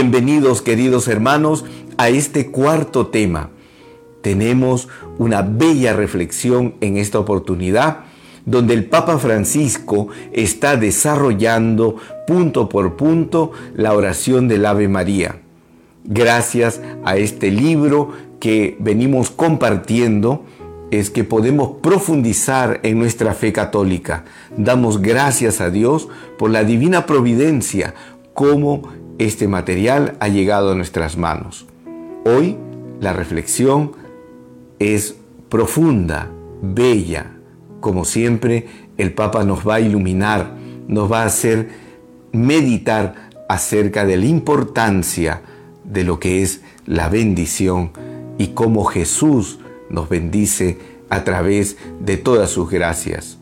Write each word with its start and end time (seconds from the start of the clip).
Bienvenidos 0.00 0.62
queridos 0.62 1.08
hermanos 1.08 1.64
a 1.96 2.08
este 2.08 2.52
cuarto 2.52 3.08
tema. 3.08 3.50
Tenemos 4.22 4.86
una 5.18 5.42
bella 5.42 5.92
reflexión 5.92 6.74
en 6.80 6.98
esta 6.98 7.18
oportunidad 7.18 8.04
donde 8.46 8.74
el 8.74 8.84
Papa 8.84 9.18
Francisco 9.18 10.06
está 10.30 10.76
desarrollando 10.76 11.96
punto 12.28 12.68
por 12.68 12.94
punto 12.94 13.50
la 13.74 13.92
oración 13.92 14.46
del 14.46 14.66
Ave 14.66 14.86
María. 14.86 15.40
Gracias 16.04 16.80
a 17.04 17.16
este 17.16 17.50
libro 17.50 18.12
que 18.38 18.76
venimos 18.78 19.30
compartiendo, 19.30 20.44
es 20.92 21.10
que 21.10 21.24
podemos 21.24 21.78
profundizar 21.82 22.78
en 22.84 23.00
nuestra 23.00 23.34
fe 23.34 23.52
católica. 23.52 24.24
Damos 24.56 25.02
gracias 25.02 25.60
a 25.60 25.70
Dios 25.70 26.08
por 26.38 26.50
la 26.50 26.62
divina 26.62 27.04
providencia, 27.04 27.94
como 28.32 28.96
este 29.18 29.48
material 29.48 30.16
ha 30.20 30.28
llegado 30.28 30.72
a 30.72 30.74
nuestras 30.74 31.16
manos. 31.16 31.66
Hoy 32.24 32.56
la 33.00 33.12
reflexión 33.12 33.92
es 34.78 35.16
profunda, 35.48 36.30
bella. 36.62 37.32
Como 37.80 38.04
siempre, 38.04 38.66
el 38.96 39.12
Papa 39.12 39.44
nos 39.44 39.66
va 39.66 39.76
a 39.76 39.80
iluminar, 39.80 40.54
nos 40.86 41.10
va 41.10 41.22
a 41.22 41.26
hacer 41.26 41.68
meditar 42.32 43.30
acerca 43.48 44.04
de 44.04 44.16
la 44.16 44.26
importancia 44.26 45.42
de 45.84 46.04
lo 46.04 46.20
que 46.20 46.42
es 46.42 46.60
la 46.86 47.08
bendición 47.08 47.90
y 48.36 48.48
cómo 48.48 48.84
Jesús 48.84 49.58
nos 49.90 50.08
bendice 50.08 50.78
a 51.08 51.24
través 51.24 51.76
de 52.00 52.18
todas 52.18 52.50
sus 52.50 52.70
gracias. 52.70 53.38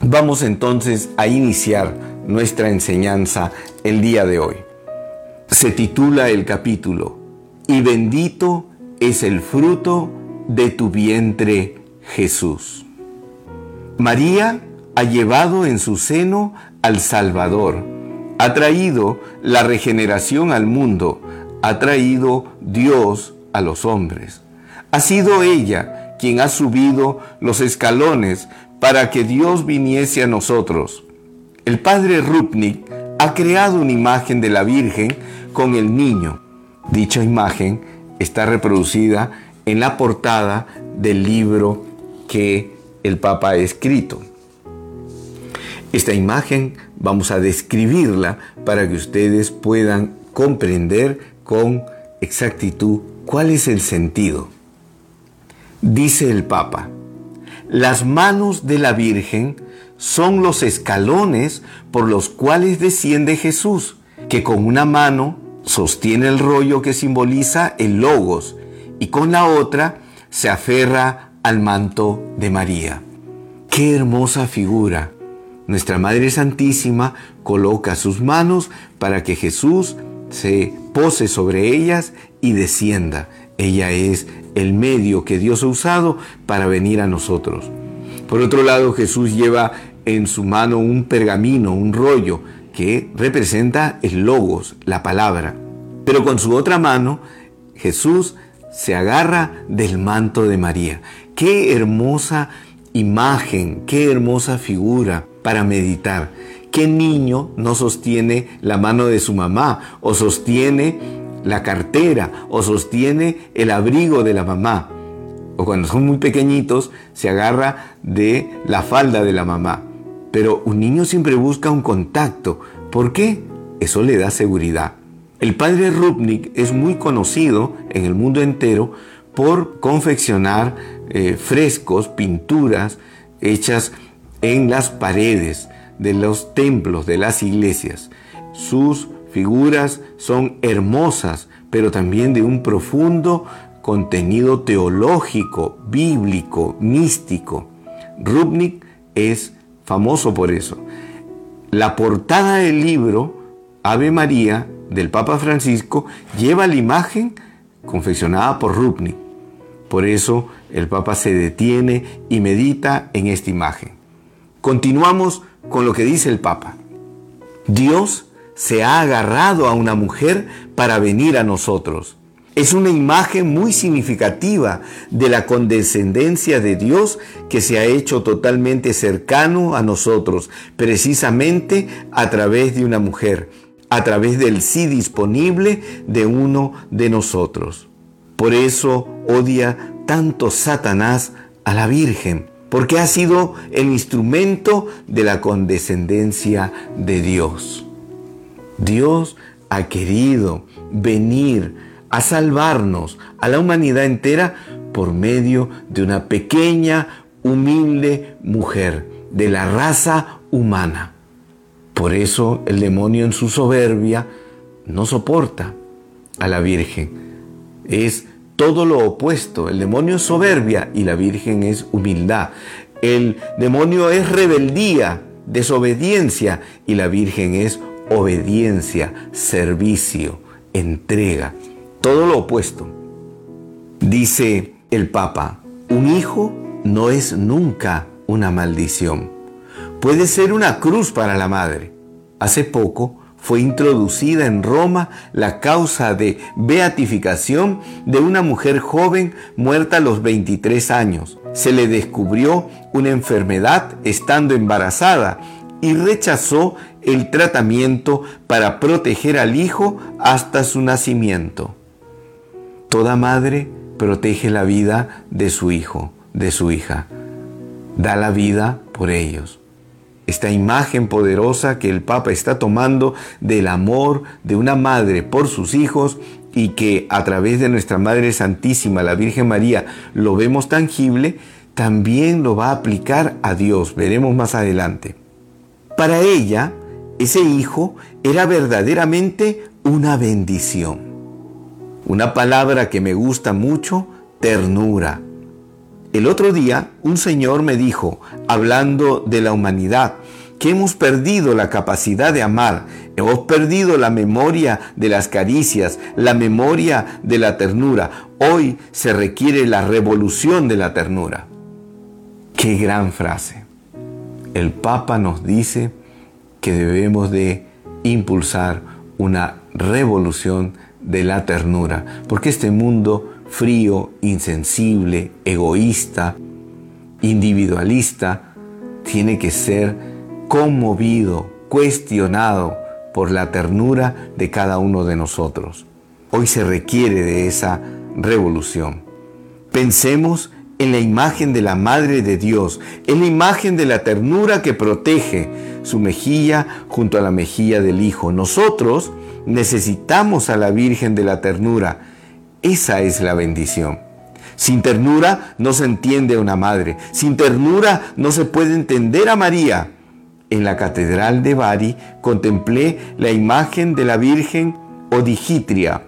Vamos 0.00 0.42
entonces 0.42 1.10
a 1.16 1.26
iniciar 1.26 1.96
nuestra 2.26 2.68
enseñanza 2.68 3.50
el 3.82 4.00
día 4.00 4.24
de 4.26 4.38
hoy 4.38 4.67
se 5.48 5.70
titula 5.70 6.28
el 6.28 6.44
capítulo, 6.44 7.18
Y 7.66 7.80
bendito 7.80 8.66
es 9.00 9.22
el 9.22 9.40
fruto 9.40 10.10
de 10.46 10.70
tu 10.70 10.90
vientre, 10.90 11.76
Jesús. 12.02 12.86
María 13.98 14.60
ha 14.94 15.02
llevado 15.04 15.66
en 15.66 15.78
su 15.78 15.96
seno 15.96 16.54
al 16.82 17.00
Salvador, 17.00 17.84
ha 18.38 18.54
traído 18.54 19.20
la 19.42 19.62
regeneración 19.62 20.52
al 20.52 20.66
mundo, 20.66 21.20
ha 21.62 21.78
traído 21.78 22.44
Dios 22.60 23.34
a 23.52 23.60
los 23.60 23.84
hombres. 23.84 24.42
Ha 24.90 25.00
sido 25.00 25.42
ella 25.42 26.16
quien 26.18 26.40
ha 26.40 26.48
subido 26.48 27.20
los 27.40 27.60
escalones 27.60 28.48
para 28.80 29.10
que 29.10 29.24
Dios 29.24 29.66
viniese 29.66 30.22
a 30.22 30.26
nosotros. 30.26 31.04
El 31.64 31.80
padre 31.80 32.20
Rupnik 32.20 32.88
ha 33.18 33.34
creado 33.34 33.80
una 33.80 33.92
imagen 33.92 34.40
de 34.40 34.48
la 34.48 34.62
Virgen 34.62 35.16
con 35.58 35.74
el 35.74 35.96
niño. 35.96 36.38
Dicha 36.92 37.20
imagen 37.20 37.80
está 38.20 38.46
reproducida 38.46 39.32
en 39.66 39.80
la 39.80 39.96
portada 39.96 40.68
del 40.96 41.24
libro 41.24 41.84
que 42.28 42.76
el 43.02 43.18
Papa 43.18 43.50
ha 43.50 43.56
escrito. 43.56 44.22
Esta 45.92 46.14
imagen 46.14 46.74
vamos 47.00 47.32
a 47.32 47.40
describirla 47.40 48.38
para 48.64 48.88
que 48.88 48.94
ustedes 48.94 49.50
puedan 49.50 50.14
comprender 50.32 51.18
con 51.42 51.82
exactitud 52.20 53.00
cuál 53.26 53.50
es 53.50 53.66
el 53.66 53.80
sentido. 53.80 54.46
Dice 55.82 56.30
el 56.30 56.44
Papa, 56.44 56.88
las 57.68 58.06
manos 58.06 58.64
de 58.64 58.78
la 58.78 58.92
Virgen 58.92 59.56
son 59.96 60.40
los 60.40 60.62
escalones 60.62 61.64
por 61.90 62.08
los 62.08 62.28
cuales 62.28 62.78
desciende 62.78 63.34
Jesús, 63.34 63.96
que 64.28 64.44
con 64.44 64.64
una 64.64 64.84
mano 64.84 65.47
sostiene 65.68 66.28
el 66.28 66.38
rollo 66.38 66.80
que 66.80 66.94
simboliza 66.94 67.74
el 67.78 68.00
logos 68.00 68.56
y 68.98 69.08
con 69.08 69.32
la 69.32 69.44
otra 69.44 69.98
se 70.30 70.48
aferra 70.48 71.32
al 71.42 71.60
manto 71.60 72.22
de 72.38 72.48
María. 72.50 73.02
¡Qué 73.70 73.94
hermosa 73.94 74.46
figura! 74.46 75.12
Nuestra 75.66 75.98
Madre 75.98 76.30
Santísima 76.30 77.14
coloca 77.42 77.96
sus 77.96 78.22
manos 78.22 78.70
para 78.98 79.22
que 79.22 79.36
Jesús 79.36 79.96
se 80.30 80.72
pose 80.94 81.28
sobre 81.28 81.68
ellas 81.68 82.14
y 82.40 82.52
descienda. 82.52 83.28
Ella 83.58 83.90
es 83.90 84.26
el 84.54 84.72
medio 84.72 85.26
que 85.26 85.38
Dios 85.38 85.62
ha 85.62 85.66
usado 85.66 86.16
para 86.46 86.66
venir 86.66 87.02
a 87.02 87.06
nosotros. 87.06 87.66
Por 88.26 88.40
otro 88.40 88.62
lado, 88.62 88.94
Jesús 88.94 89.34
lleva 89.34 89.72
en 90.06 90.26
su 90.26 90.44
mano 90.44 90.78
un 90.78 91.04
pergamino, 91.04 91.74
un 91.74 91.92
rollo, 91.92 92.40
que 92.78 93.10
representa 93.16 93.98
el 94.02 94.20
logos, 94.24 94.76
la 94.84 95.02
palabra. 95.02 95.56
Pero 96.04 96.22
con 96.22 96.38
su 96.38 96.54
otra 96.54 96.78
mano, 96.78 97.18
Jesús 97.74 98.36
se 98.72 98.94
agarra 98.94 99.64
del 99.66 99.98
manto 99.98 100.44
de 100.44 100.58
María. 100.58 101.00
Qué 101.34 101.74
hermosa 101.74 102.50
imagen, 102.92 103.82
qué 103.84 104.08
hermosa 104.12 104.58
figura 104.58 105.26
para 105.42 105.64
meditar. 105.64 106.30
¿Qué 106.70 106.86
niño 106.86 107.50
no 107.56 107.74
sostiene 107.74 108.46
la 108.60 108.78
mano 108.78 109.06
de 109.06 109.18
su 109.18 109.34
mamá 109.34 109.98
o 110.00 110.14
sostiene 110.14 111.00
la 111.42 111.64
cartera 111.64 112.46
o 112.48 112.62
sostiene 112.62 113.50
el 113.54 113.72
abrigo 113.72 114.22
de 114.22 114.34
la 114.34 114.44
mamá? 114.44 114.88
O 115.56 115.64
cuando 115.64 115.88
son 115.88 116.06
muy 116.06 116.18
pequeñitos 116.18 116.92
se 117.12 117.28
agarra 117.28 117.96
de 118.04 118.48
la 118.68 118.82
falda 118.82 119.24
de 119.24 119.32
la 119.32 119.44
mamá. 119.44 119.87
Pero 120.38 120.62
un 120.66 120.78
niño 120.78 121.04
siempre 121.04 121.34
busca 121.34 121.68
un 121.68 121.82
contacto. 121.82 122.60
¿Por 122.92 123.12
qué? 123.12 123.42
Eso 123.80 124.04
le 124.04 124.16
da 124.18 124.30
seguridad. 124.30 124.92
El 125.40 125.56
padre 125.56 125.90
Rupnik 125.90 126.52
es 126.54 126.72
muy 126.72 126.94
conocido 126.94 127.72
en 127.90 128.04
el 128.04 128.14
mundo 128.14 128.40
entero 128.40 128.92
por 129.34 129.80
confeccionar 129.80 130.76
eh, 131.08 131.34
frescos, 131.36 132.06
pinturas 132.06 133.00
hechas 133.40 133.90
en 134.40 134.70
las 134.70 134.90
paredes 134.90 135.68
de 135.98 136.14
los 136.14 136.54
templos, 136.54 137.04
de 137.04 137.18
las 137.18 137.42
iglesias. 137.42 138.08
Sus 138.52 139.08
figuras 139.32 140.02
son 140.18 140.58
hermosas, 140.62 141.48
pero 141.68 141.90
también 141.90 142.32
de 142.32 142.42
un 142.42 142.62
profundo 142.62 143.44
contenido 143.82 144.60
teológico, 144.60 145.78
bíblico, 145.90 146.76
místico. 146.78 147.66
Rupnik 148.20 148.86
es 149.16 149.57
famoso 149.88 150.34
por 150.34 150.52
eso. 150.52 150.76
La 151.70 151.96
portada 151.96 152.56
del 152.56 152.84
libro, 152.84 153.42
Ave 153.82 154.10
María, 154.10 154.66
del 154.90 155.08
Papa 155.08 155.38
Francisco, 155.38 156.04
lleva 156.38 156.66
la 156.66 156.74
imagen 156.74 157.34
confeccionada 157.86 158.58
por 158.58 158.74
Rupnik. 158.74 159.16
Por 159.88 160.04
eso 160.04 160.48
el 160.70 160.88
Papa 160.88 161.14
se 161.14 161.32
detiene 161.32 162.04
y 162.28 162.40
medita 162.40 163.08
en 163.14 163.28
esta 163.28 163.48
imagen. 163.48 163.92
Continuamos 164.60 165.40
con 165.70 165.86
lo 165.86 165.94
que 165.94 166.04
dice 166.04 166.28
el 166.28 166.38
Papa. 166.38 166.74
Dios 167.66 168.26
se 168.54 168.84
ha 168.84 169.00
agarrado 169.00 169.68
a 169.68 169.72
una 169.72 169.94
mujer 169.94 170.48
para 170.74 170.98
venir 170.98 171.38
a 171.38 171.44
nosotros. 171.44 172.17
Es 172.54 172.72
una 172.72 172.90
imagen 172.90 173.54
muy 173.54 173.72
significativa 173.72 174.80
de 175.10 175.28
la 175.28 175.46
condescendencia 175.46 176.60
de 176.60 176.76
Dios 176.76 177.18
que 177.48 177.60
se 177.60 177.78
ha 177.78 177.84
hecho 177.84 178.22
totalmente 178.22 178.94
cercano 178.94 179.76
a 179.76 179.82
nosotros, 179.82 180.50
precisamente 180.76 181.88
a 182.10 182.30
través 182.30 182.74
de 182.74 182.84
una 182.84 182.98
mujer, 182.98 183.50
a 183.90 184.02
través 184.02 184.38
del 184.38 184.60
sí 184.60 184.86
disponible 184.86 185.82
de 186.06 186.26
uno 186.26 186.72
de 186.90 187.10
nosotros. 187.10 187.88
Por 188.36 188.54
eso 188.54 189.08
odia 189.28 189.94
tanto 190.06 190.50
Satanás 190.50 191.32
a 191.64 191.74
la 191.74 191.86
Virgen, 191.86 192.46
porque 192.70 192.98
ha 192.98 193.06
sido 193.06 193.54
el 193.70 193.86
instrumento 193.86 194.86
de 195.06 195.22
la 195.24 195.40
condescendencia 195.40 196.72
de 196.96 197.22
Dios. 197.22 197.86
Dios 198.78 199.36
ha 199.68 199.88
querido 199.88 200.64
venir 200.90 201.87
a 202.10 202.20
salvarnos 202.20 203.18
a 203.38 203.48
la 203.48 203.58
humanidad 203.58 204.04
entera 204.04 204.54
por 204.92 205.12
medio 205.12 205.68
de 205.88 206.02
una 206.02 206.24
pequeña, 206.24 207.24
humilde 207.42 208.36
mujer 208.42 209.06
de 209.30 209.48
la 209.48 209.70
raza 209.70 210.40
humana. 210.50 211.12
Por 211.94 212.14
eso 212.14 212.62
el 212.66 212.80
demonio 212.80 213.24
en 213.24 213.32
su 213.32 213.48
soberbia 213.48 214.26
no 214.86 215.04
soporta 215.06 215.74
a 216.38 216.48
la 216.48 216.60
Virgen. 216.60 217.10
Es 217.84 218.26
todo 218.56 218.84
lo 218.84 218.98
opuesto. 218.98 219.68
El 219.68 219.78
demonio 219.78 220.16
es 220.16 220.22
soberbia 220.22 220.90
y 220.94 221.04
la 221.04 221.14
Virgen 221.14 221.62
es 221.62 221.86
humildad. 221.92 222.50
El 223.02 223.36
demonio 223.58 224.10
es 224.10 224.28
rebeldía, 224.28 225.22
desobediencia 225.46 226.62
y 226.86 226.94
la 226.94 227.08
Virgen 227.08 227.54
es 227.54 227.80
obediencia, 228.10 229.12
servicio, 229.32 230.40
entrega 230.72 231.54
todo 232.00 232.26
lo 232.26 232.38
opuesto. 232.38 232.86
Dice 234.00 234.74
el 234.90 235.10
Papa, 235.10 235.60
un 235.90 236.08
hijo 236.08 236.52
no 236.84 237.10
es 237.10 237.36
nunca 237.36 238.06
una 238.26 238.50
maldición. 238.50 239.30
Puede 240.00 240.26
ser 240.26 240.52
una 240.52 240.80
cruz 240.80 241.12
para 241.12 241.36
la 241.36 241.48
madre. 241.48 241.92
Hace 242.38 242.64
poco 242.64 243.16
fue 243.36 243.60
introducida 243.60 244.46
en 244.46 244.62
Roma 244.62 245.10
la 245.32 245.60
causa 245.60 246.14
de 246.14 246.38
beatificación 246.56 247.80
de 248.06 248.18
una 248.18 248.42
mujer 248.42 248.78
joven 248.78 249.34
muerta 249.56 249.96
a 249.96 250.00
los 250.00 250.22
23 250.22 250.90
años. 250.90 251.38
Se 251.52 251.72
le 251.72 251.88
descubrió 251.88 252.68
una 252.92 253.10
enfermedad 253.10 253.96
estando 254.04 254.54
embarazada 254.54 255.40
y 255.80 255.94
rechazó 255.94 256.74
el 257.02 257.30
tratamiento 257.30 258.22
para 258.46 258.80
proteger 258.80 259.38
al 259.38 259.56
hijo 259.56 259.98
hasta 260.18 260.64
su 260.64 260.80
nacimiento. 260.80 261.77
Toda 262.88 263.16
madre 263.16 263.68
protege 263.98 264.48
la 264.48 264.64
vida 264.64 265.24
de 265.30 265.50
su 265.50 265.72
hijo, 265.72 266.10
de 266.32 266.50
su 266.50 266.70
hija. 266.72 267.06
Da 267.98 268.16
la 268.16 268.30
vida 268.30 268.80
por 268.92 269.10
ellos. 269.10 269.60
Esta 270.26 270.50
imagen 270.50 271.08
poderosa 271.08 271.78
que 271.78 271.90
el 271.90 272.02
Papa 272.02 272.32
está 272.32 272.58
tomando 272.58 273.14
del 273.40 273.66
amor 273.66 274.22
de 274.42 274.56
una 274.56 274.74
madre 274.74 275.22
por 275.22 275.48
sus 275.48 275.74
hijos 275.74 276.18
y 276.54 276.70
que 276.70 277.06
a 277.10 277.24
través 277.24 277.60
de 277.60 277.68
nuestra 277.68 277.98
Madre 277.98 278.32
Santísima, 278.32 279.02
la 279.02 279.14
Virgen 279.14 279.48
María, 279.48 279.84
lo 280.14 280.34
vemos 280.34 280.68
tangible, 280.68 281.38
también 281.74 282.42
lo 282.42 282.56
va 282.56 282.68
a 282.68 282.72
aplicar 282.72 283.36
a 283.42 283.54
Dios. 283.54 283.94
Veremos 283.94 284.34
más 284.34 284.54
adelante. 284.54 285.14
Para 285.96 286.20
ella, 286.20 286.72
ese 287.18 287.40
hijo 287.40 287.96
era 288.22 288.46
verdaderamente 288.46 289.64
una 289.82 290.16
bendición. 290.16 291.07
Una 292.08 292.34
palabra 292.34 292.90
que 292.90 293.00
me 293.00 293.14
gusta 293.14 293.52
mucho, 293.52 294.06
ternura. 294.40 295.20
El 296.12 296.26
otro 296.26 296.52
día 296.52 296.90
un 297.02 297.16
señor 297.16 297.62
me 297.62 297.76
dijo, 297.76 298.20
hablando 298.48 299.22
de 299.26 299.40
la 299.40 299.52
humanidad, 299.52 300.14
que 300.58 300.70
hemos 300.70 300.94
perdido 300.94 301.54
la 301.54 301.70
capacidad 301.70 302.32
de 302.32 302.42
amar, 302.42 302.86
hemos 303.16 303.40
perdido 303.40 303.96
la 303.96 304.10
memoria 304.10 304.80
de 304.96 305.08
las 305.08 305.28
caricias, 305.28 306.00
la 306.16 306.34
memoria 306.34 307.20
de 307.22 307.38
la 307.38 307.56
ternura. 307.56 308.10
Hoy 308.38 308.78
se 308.90 309.12
requiere 309.12 309.66
la 309.66 309.86
revolución 309.86 310.66
de 310.66 310.76
la 310.76 310.94
ternura. 310.94 311.46
Qué 312.56 312.76
gran 312.76 313.12
frase 313.12 313.68
el 314.58 314.72
Papa 314.72 315.18
nos 315.18 315.44
dice 315.44 315.92
que 316.60 316.72
debemos 316.72 317.30
de 317.30 317.66
impulsar 318.02 318.82
una 319.16 319.56
revolución 319.74 320.74
de 321.08 321.24
la 321.24 321.46
ternura, 321.46 322.04
porque 322.28 322.50
este 322.50 322.70
mundo 322.70 323.32
frío, 323.48 324.10
insensible, 324.20 325.32
egoísta, 325.44 326.36
individualista, 327.22 328.54
tiene 329.04 329.38
que 329.38 329.50
ser 329.50 329.96
conmovido, 330.48 331.50
cuestionado 331.68 332.76
por 333.14 333.30
la 333.30 333.50
ternura 333.50 334.30
de 334.36 334.50
cada 334.50 334.78
uno 334.78 335.04
de 335.04 335.16
nosotros. 335.16 335.86
Hoy 336.30 336.46
se 336.46 336.62
requiere 336.62 337.22
de 337.22 337.46
esa 337.46 337.80
revolución. 338.14 339.02
Pensemos 339.72 340.50
en 340.78 340.92
la 340.92 340.98
imagen 340.98 341.54
de 341.54 341.62
la 341.62 341.74
Madre 341.74 342.20
de 342.20 342.36
Dios, 342.36 342.80
en 343.06 343.20
la 343.20 343.26
imagen 343.26 343.78
de 343.78 343.86
la 343.86 344.04
ternura 344.04 344.60
que 344.60 344.74
protege 344.74 345.48
su 345.82 345.98
mejilla 345.98 346.66
junto 346.88 347.16
a 347.16 347.22
la 347.22 347.30
mejilla 347.30 347.80
del 347.80 348.02
Hijo. 348.02 348.30
Nosotros 348.30 349.10
necesitamos 349.46 350.50
a 350.50 350.56
la 350.56 350.70
Virgen 350.70 351.14
de 351.14 351.24
la 351.24 351.40
ternura. 351.40 352.00
Esa 352.62 353.00
es 353.00 353.20
la 353.20 353.34
bendición. 353.34 354.00
Sin 354.56 354.82
ternura 354.82 355.54
no 355.58 355.72
se 355.72 355.84
entiende 355.84 356.34
a 356.34 356.40
una 356.40 356.56
madre. 356.56 356.96
Sin 357.12 357.36
ternura 357.36 358.12
no 358.16 358.32
se 358.32 358.44
puede 358.44 358.74
entender 358.74 359.28
a 359.28 359.36
María. 359.36 359.90
En 360.50 360.64
la 360.64 360.76
Catedral 360.76 361.42
de 361.42 361.54
Bari 361.54 361.96
contemplé 362.20 362.98
la 363.18 363.30
imagen 363.30 363.94
de 363.94 364.04
la 364.04 364.16
Virgen 364.16 364.76
Odigitria 365.10 366.02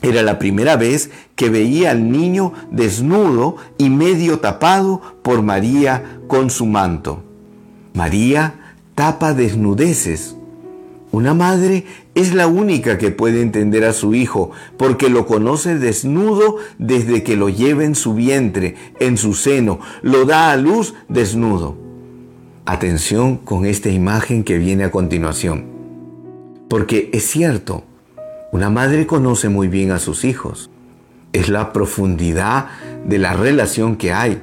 era 0.00 0.22
la 0.22 0.38
primera 0.38 0.76
vez 0.76 1.10
que 1.34 1.50
veía 1.50 1.90
al 1.90 2.10
niño 2.10 2.52
desnudo 2.70 3.56
y 3.78 3.90
medio 3.90 4.38
tapado 4.38 5.00
por 5.22 5.42
María 5.42 6.20
con 6.28 6.50
su 6.50 6.66
manto. 6.66 7.24
María 7.94 8.54
tapa 8.94 9.34
desnudeces. 9.34 10.36
Una 11.10 11.32
madre 11.32 11.84
es 12.14 12.34
la 12.34 12.46
única 12.46 12.98
que 12.98 13.10
puede 13.10 13.40
entender 13.40 13.84
a 13.84 13.94
su 13.94 14.14
hijo 14.14 14.50
porque 14.76 15.08
lo 15.08 15.26
conoce 15.26 15.78
desnudo 15.78 16.56
desde 16.78 17.22
que 17.22 17.36
lo 17.36 17.48
lleva 17.48 17.84
en 17.84 17.94
su 17.94 18.14
vientre, 18.14 18.74
en 19.00 19.16
su 19.16 19.32
seno, 19.32 19.80
lo 20.02 20.26
da 20.26 20.50
a 20.50 20.56
luz 20.56 20.94
desnudo. 21.08 21.76
Atención 22.66 23.38
con 23.38 23.64
esta 23.64 23.88
imagen 23.88 24.44
que 24.44 24.58
viene 24.58 24.84
a 24.84 24.90
continuación. 24.90 25.64
Porque 26.68 27.08
es 27.14 27.24
cierto, 27.24 27.84
una 28.52 28.68
madre 28.68 29.06
conoce 29.06 29.48
muy 29.48 29.68
bien 29.68 29.90
a 29.90 29.98
sus 29.98 30.24
hijos. 30.24 30.70
Es 31.32 31.48
la 31.48 31.72
profundidad 31.72 32.66
de 33.06 33.18
la 33.18 33.32
relación 33.32 33.96
que 33.96 34.12
hay. 34.12 34.42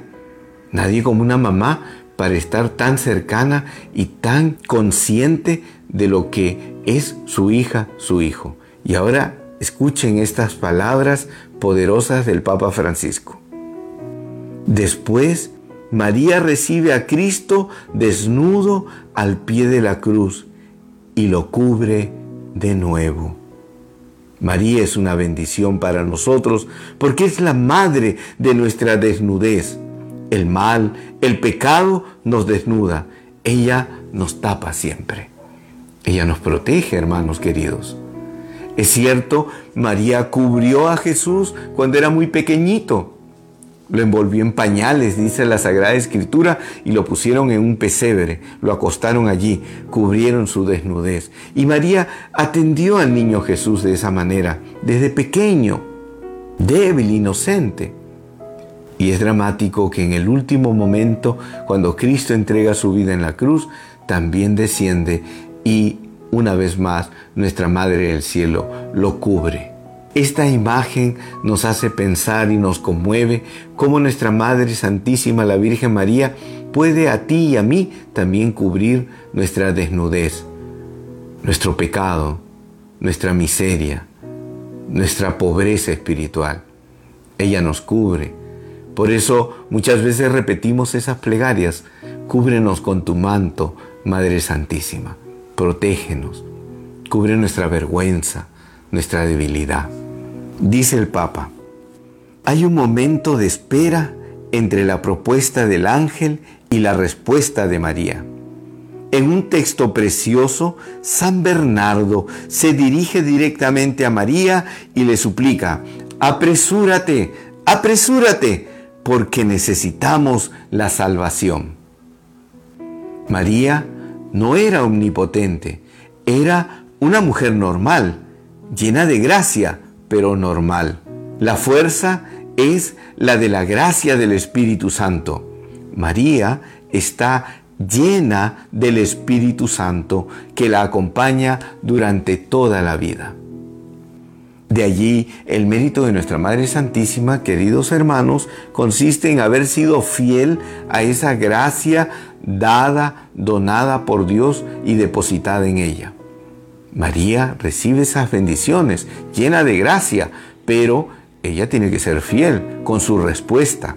Nadie 0.72 1.04
como 1.04 1.22
una 1.22 1.36
mamá 1.36 2.05
para 2.16 2.34
estar 2.34 2.70
tan 2.70 2.98
cercana 2.98 3.66
y 3.94 4.06
tan 4.06 4.56
consciente 4.66 5.62
de 5.88 6.08
lo 6.08 6.30
que 6.30 6.74
es 6.86 7.16
su 7.26 7.50
hija, 7.50 7.88
su 7.98 8.22
hijo. 8.22 8.56
Y 8.84 8.94
ahora 8.94 9.36
escuchen 9.60 10.18
estas 10.18 10.54
palabras 10.54 11.28
poderosas 11.60 12.26
del 12.26 12.42
Papa 12.42 12.70
Francisco. 12.70 13.40
Después, 14.66 15.50
María 15.90 16.40
recibe 16.40 16.92
a 16.92 17.06
Cristo 17.06 17.68
desnudo 17.94 18.86
al 19.14 19.36
pie 19.36 19.68
de 19.68 19.80
la 19.80 20.00
cruz 20.00 20.46
y 21.14 21.28
lo 21.28 21.50
cubre 21.50 22.10
de 22.54 22.74
nuevo. 22.74 23.36
María 24.40 24.82
es 24.82 24.96
una 24.96 25.14
bendición 25.14 25.78
para 25.78 26.04
nosotros 26.04 26.68
porque 26.98 27.24
es 27.24 27.40
la 27.40 27.54
madre 27.54 28.16
de 28.38 28.54
nuestra 28.54 28.96
desnudez. 28.96 29.78
El 30.30 30.46
mal, 30.46 31.05
el 31.20 31.40
pecado 31.40 32.04
nos 32.24 32.46
desnuda. 32.46 33.06
Ella 33.44 33.88
nos 34.12 34.40
tapa 34.40 34.72
siempre. 34.72 35.28
Ella 36.04 36.24
nos 36.24 36.38
protege, 36.38 36.96
hermanos 36.96 37.40
queridos. 37.40 37.96
Es 38.76 38.88
cierto, 38.88 39.48
María 39.74 40.30
cubrió 40.30 40.88
a 40.88 40.96
Jesús 40.96 41.54
cuando 41.74 41.98
era 41.98 42.10
muy 42.10 42.26
pequeñito. 42.26 43.14
Lo 43.88 44.02
envolvió 44.02 44.42
en 44.42 44.52
pañales, 44.52 45.16
dice 45.16 45.46
la 45.46 45.58
Sagrada 45.58 45.94
Escritura, 45.94 46.58
y 46.84 46.92
lo 46.92 47.04
pusieron 47.04 47.52
en 47.52 47.60
un 47.60 47.76
pesebre, 47.76 48.40
lo 48.60 48.72
acostaron 48.72 49.28
allí, 49.28 49.62
cubrieron 49.90 50.48
su 50.48 50.66
desnudez. 50.66 51.30
Y 51.54 51.66
María 51.66 52.08
atendió 52.32 52.98
al 52.98 53.14
niño 53.14 53.40
Jesús 53.42 53.84
de 53.84 53.94
esa 53.94 54.10
manera, 54.10 54.58
desde 54.82 55.08
pequeño, 55.08 55.80
débil, 56.58 57.10
inocente. 57.10 57.92
Y 58.98 59.10
es 59.10 59.20
dramático 59.20 59.90
que 59.90 60.04
en 60.04 60.12
el 60.12 60.28
último 60.28 60.72
momento, 60.72 61.38
cuando 61.66 61.96
Cristo 61.96 62.34
entrega 62.34 62.74
su 62.74 62.92
vida 62.92 63.12
en 63.12 63.22
la 63.22 63.36
cruz, 63.36 63.68
también 64.06 64.56
desciende 64.56 65.22
y 65.64 65.98
una 66.30 66.54
vez 66.54 66.78
más 66.78 67.10
nuestra 67.34 67.68
Madre 67.68 68.08
del 68.08 68.22
Cielo 68.22 68.70
lo 68.94 69.20
cubre 69.20 69.76
esta 70.16 70.48
imagen 70.48 71.18
nos 71.42 71.66
hace 71.66 71.90
pensar 71.90 72.50
y 72.50 72.56
nos 72.56 72.78
conmueve 72.78 73.42
cómo 73.76 74.00
nuestra 74.00 74.30
Madre 74.30 74.74
Santísima, 74.74 75.44
la 75.44 75.58
Virgen 75.58 75.92
María, 75.92 76.34
puede 76.72 77.10
a 77.10 77.26
ti 77.26 77.48
y 77.48 77.56
a 77.58 77.62
mí 77.62 77.92
también 78.14 78.52
cubrir 78.52 79.08
nuestra 79.34 79.74
desnudez, 79.74 80.42
nuestro 81.42 81.76
pecado, 81.76 82.40
nuestra 82.98 83.34
miseria, 83.34 84.06
nuestra 84.88 85.36
pobreza 85.36 85.92
espiritual. 85.92 86.62
Ella 87.36 87.60
nos 87.60 87.82
cubre. 87.82 88.45
Por 88.96 89.10
eso 89.10 89.66
muchas 89.68 90.02
veces 90.02 90.32
repetimos 90.32 90.94
esas 90.94 91.18
plegarias. 91.18 91.84
Cúbrenos 92.28 92.80
con 92.80 93.04
tu 93.04 93.14
manto, 93.14 93.76
Madre 94.04 94.40
Santísima. 94.40 95.18
Protégenos. 95.54 96.44
Cubre 97.10 97.36
nuestra 97.36 97.68
vergüenza, 97.68 98.48
nuestra 98.90 99.26
debilidad. 99.26 99.90
Dice 100.58 100.96
el 100.96 101.08
Papa, 101.08 101.50
hay 102.46 102.64
un 102.64 102.72
momento 102.72 103.36
de 103.36 103.44
espera 103.46 104.14
entre 104.50 104.86
la 104.86 105.02
propuesta 105.02 105.66
del 105.66 105.86
ángel 105.86 106.40
y 106.70 106.78
la 106.78 106.94
respuesta 106.94 107.68
de 107.68 107.78
María. 107.78 108.24
En 109.12 109.30
un 109.30 109.50
texto 109.50 109.92
precioso, 109.92 110.78
San 111.02 111.42
Bernardo 111.42 112.26
se 112.48 112.72
dirige 112.72 113.20
directamente 113.20 114.06
a 114.06 114.10
María 114.10 114.64
y 114.94 115.04
le 115.04 115.18
suplica, 115.18 115.84
apresúrate, 116.18 117.34
apresúrate, 117.66 118.75
porque 119.06 119.44
necesitamos 119.44 120.50
la 120.72 120.88
salvación. 120.88 121.76
María 123.28 123.86
no 124.32 124.56
era 124.56 124.82
omnipotente, 124.82 125.80
era 126.26 126.82
una 126.98 127.20
mujer 127.20 127.52
normal, 127.52 128.24
llena 128.76 129.06
de 129.06 129.20
gracia, 129.20 129.78
pero 130.08 130.34
normal. 130.34 130.98
La 131.38 131.54
fuerza 131.54 132.24
es 132.56 132.96
la 133.14 133.36
de 133.36 133.48
la 133.48 133.64
gracia 133.64 134.16
del 134.16 134.32
Espíritu 134.32 134.90
Santo. 134.90 135.54
María 135.94 136.62
está 136.90 137.62
llena 137.78 138.66
del 138.72 138.98
Espíritu 138.98 139.68
Santo 139.68 140.26
que 140.56 140.68
la 140.68 140.82
acompaña 140.82 141.60
durante 141.80 142.36
toda 142.38 142.82
la 142.82 142.96
vida. 142.96 143.36
De 144.76 144.84
allí 144.84 145.32
el 145.46 145.64
mérito 145.64 146.04
de 146.04 146.12
nuestra 146.12 146.36
Madre 146.36 146.66
Santísima, 146.66 147.42
queridos 147.42 147.92
hermanos, 147.92 148.46
consiste 148.72 149.32
en 149.32 149.40
haber 149.40 149.66
sido 149.66 150.02
fiel 150.02 150.58
a 150.90 151.00
esa 151.00 151.34
gracia 151.34 152.10
dada, 152.42 153.30
donada 153.32 154.04
por 154.04 154.26
Dios 154.26 154.66
y 154.84 154.96
depositada 154.96 155.66
en 155.66 155.78
ella. 155.78 156.12
María 156.92 157.56
recibe 157.58 158.02
esas 158.02 158.30
bendiciones, 158.30 159.06
llena 159.34 159.64
de 159.64 159.78
gracia, 159.78 160.30
pero 160.66 161.08
ella 161.42 161.70
tiene 161.70 161.90
que 161.90 161.98
ser 161.98 162.20
fiel 162.20 162.82
con 162.84 163.00
su 163.00 163.16
respuesta. 163.16 163.96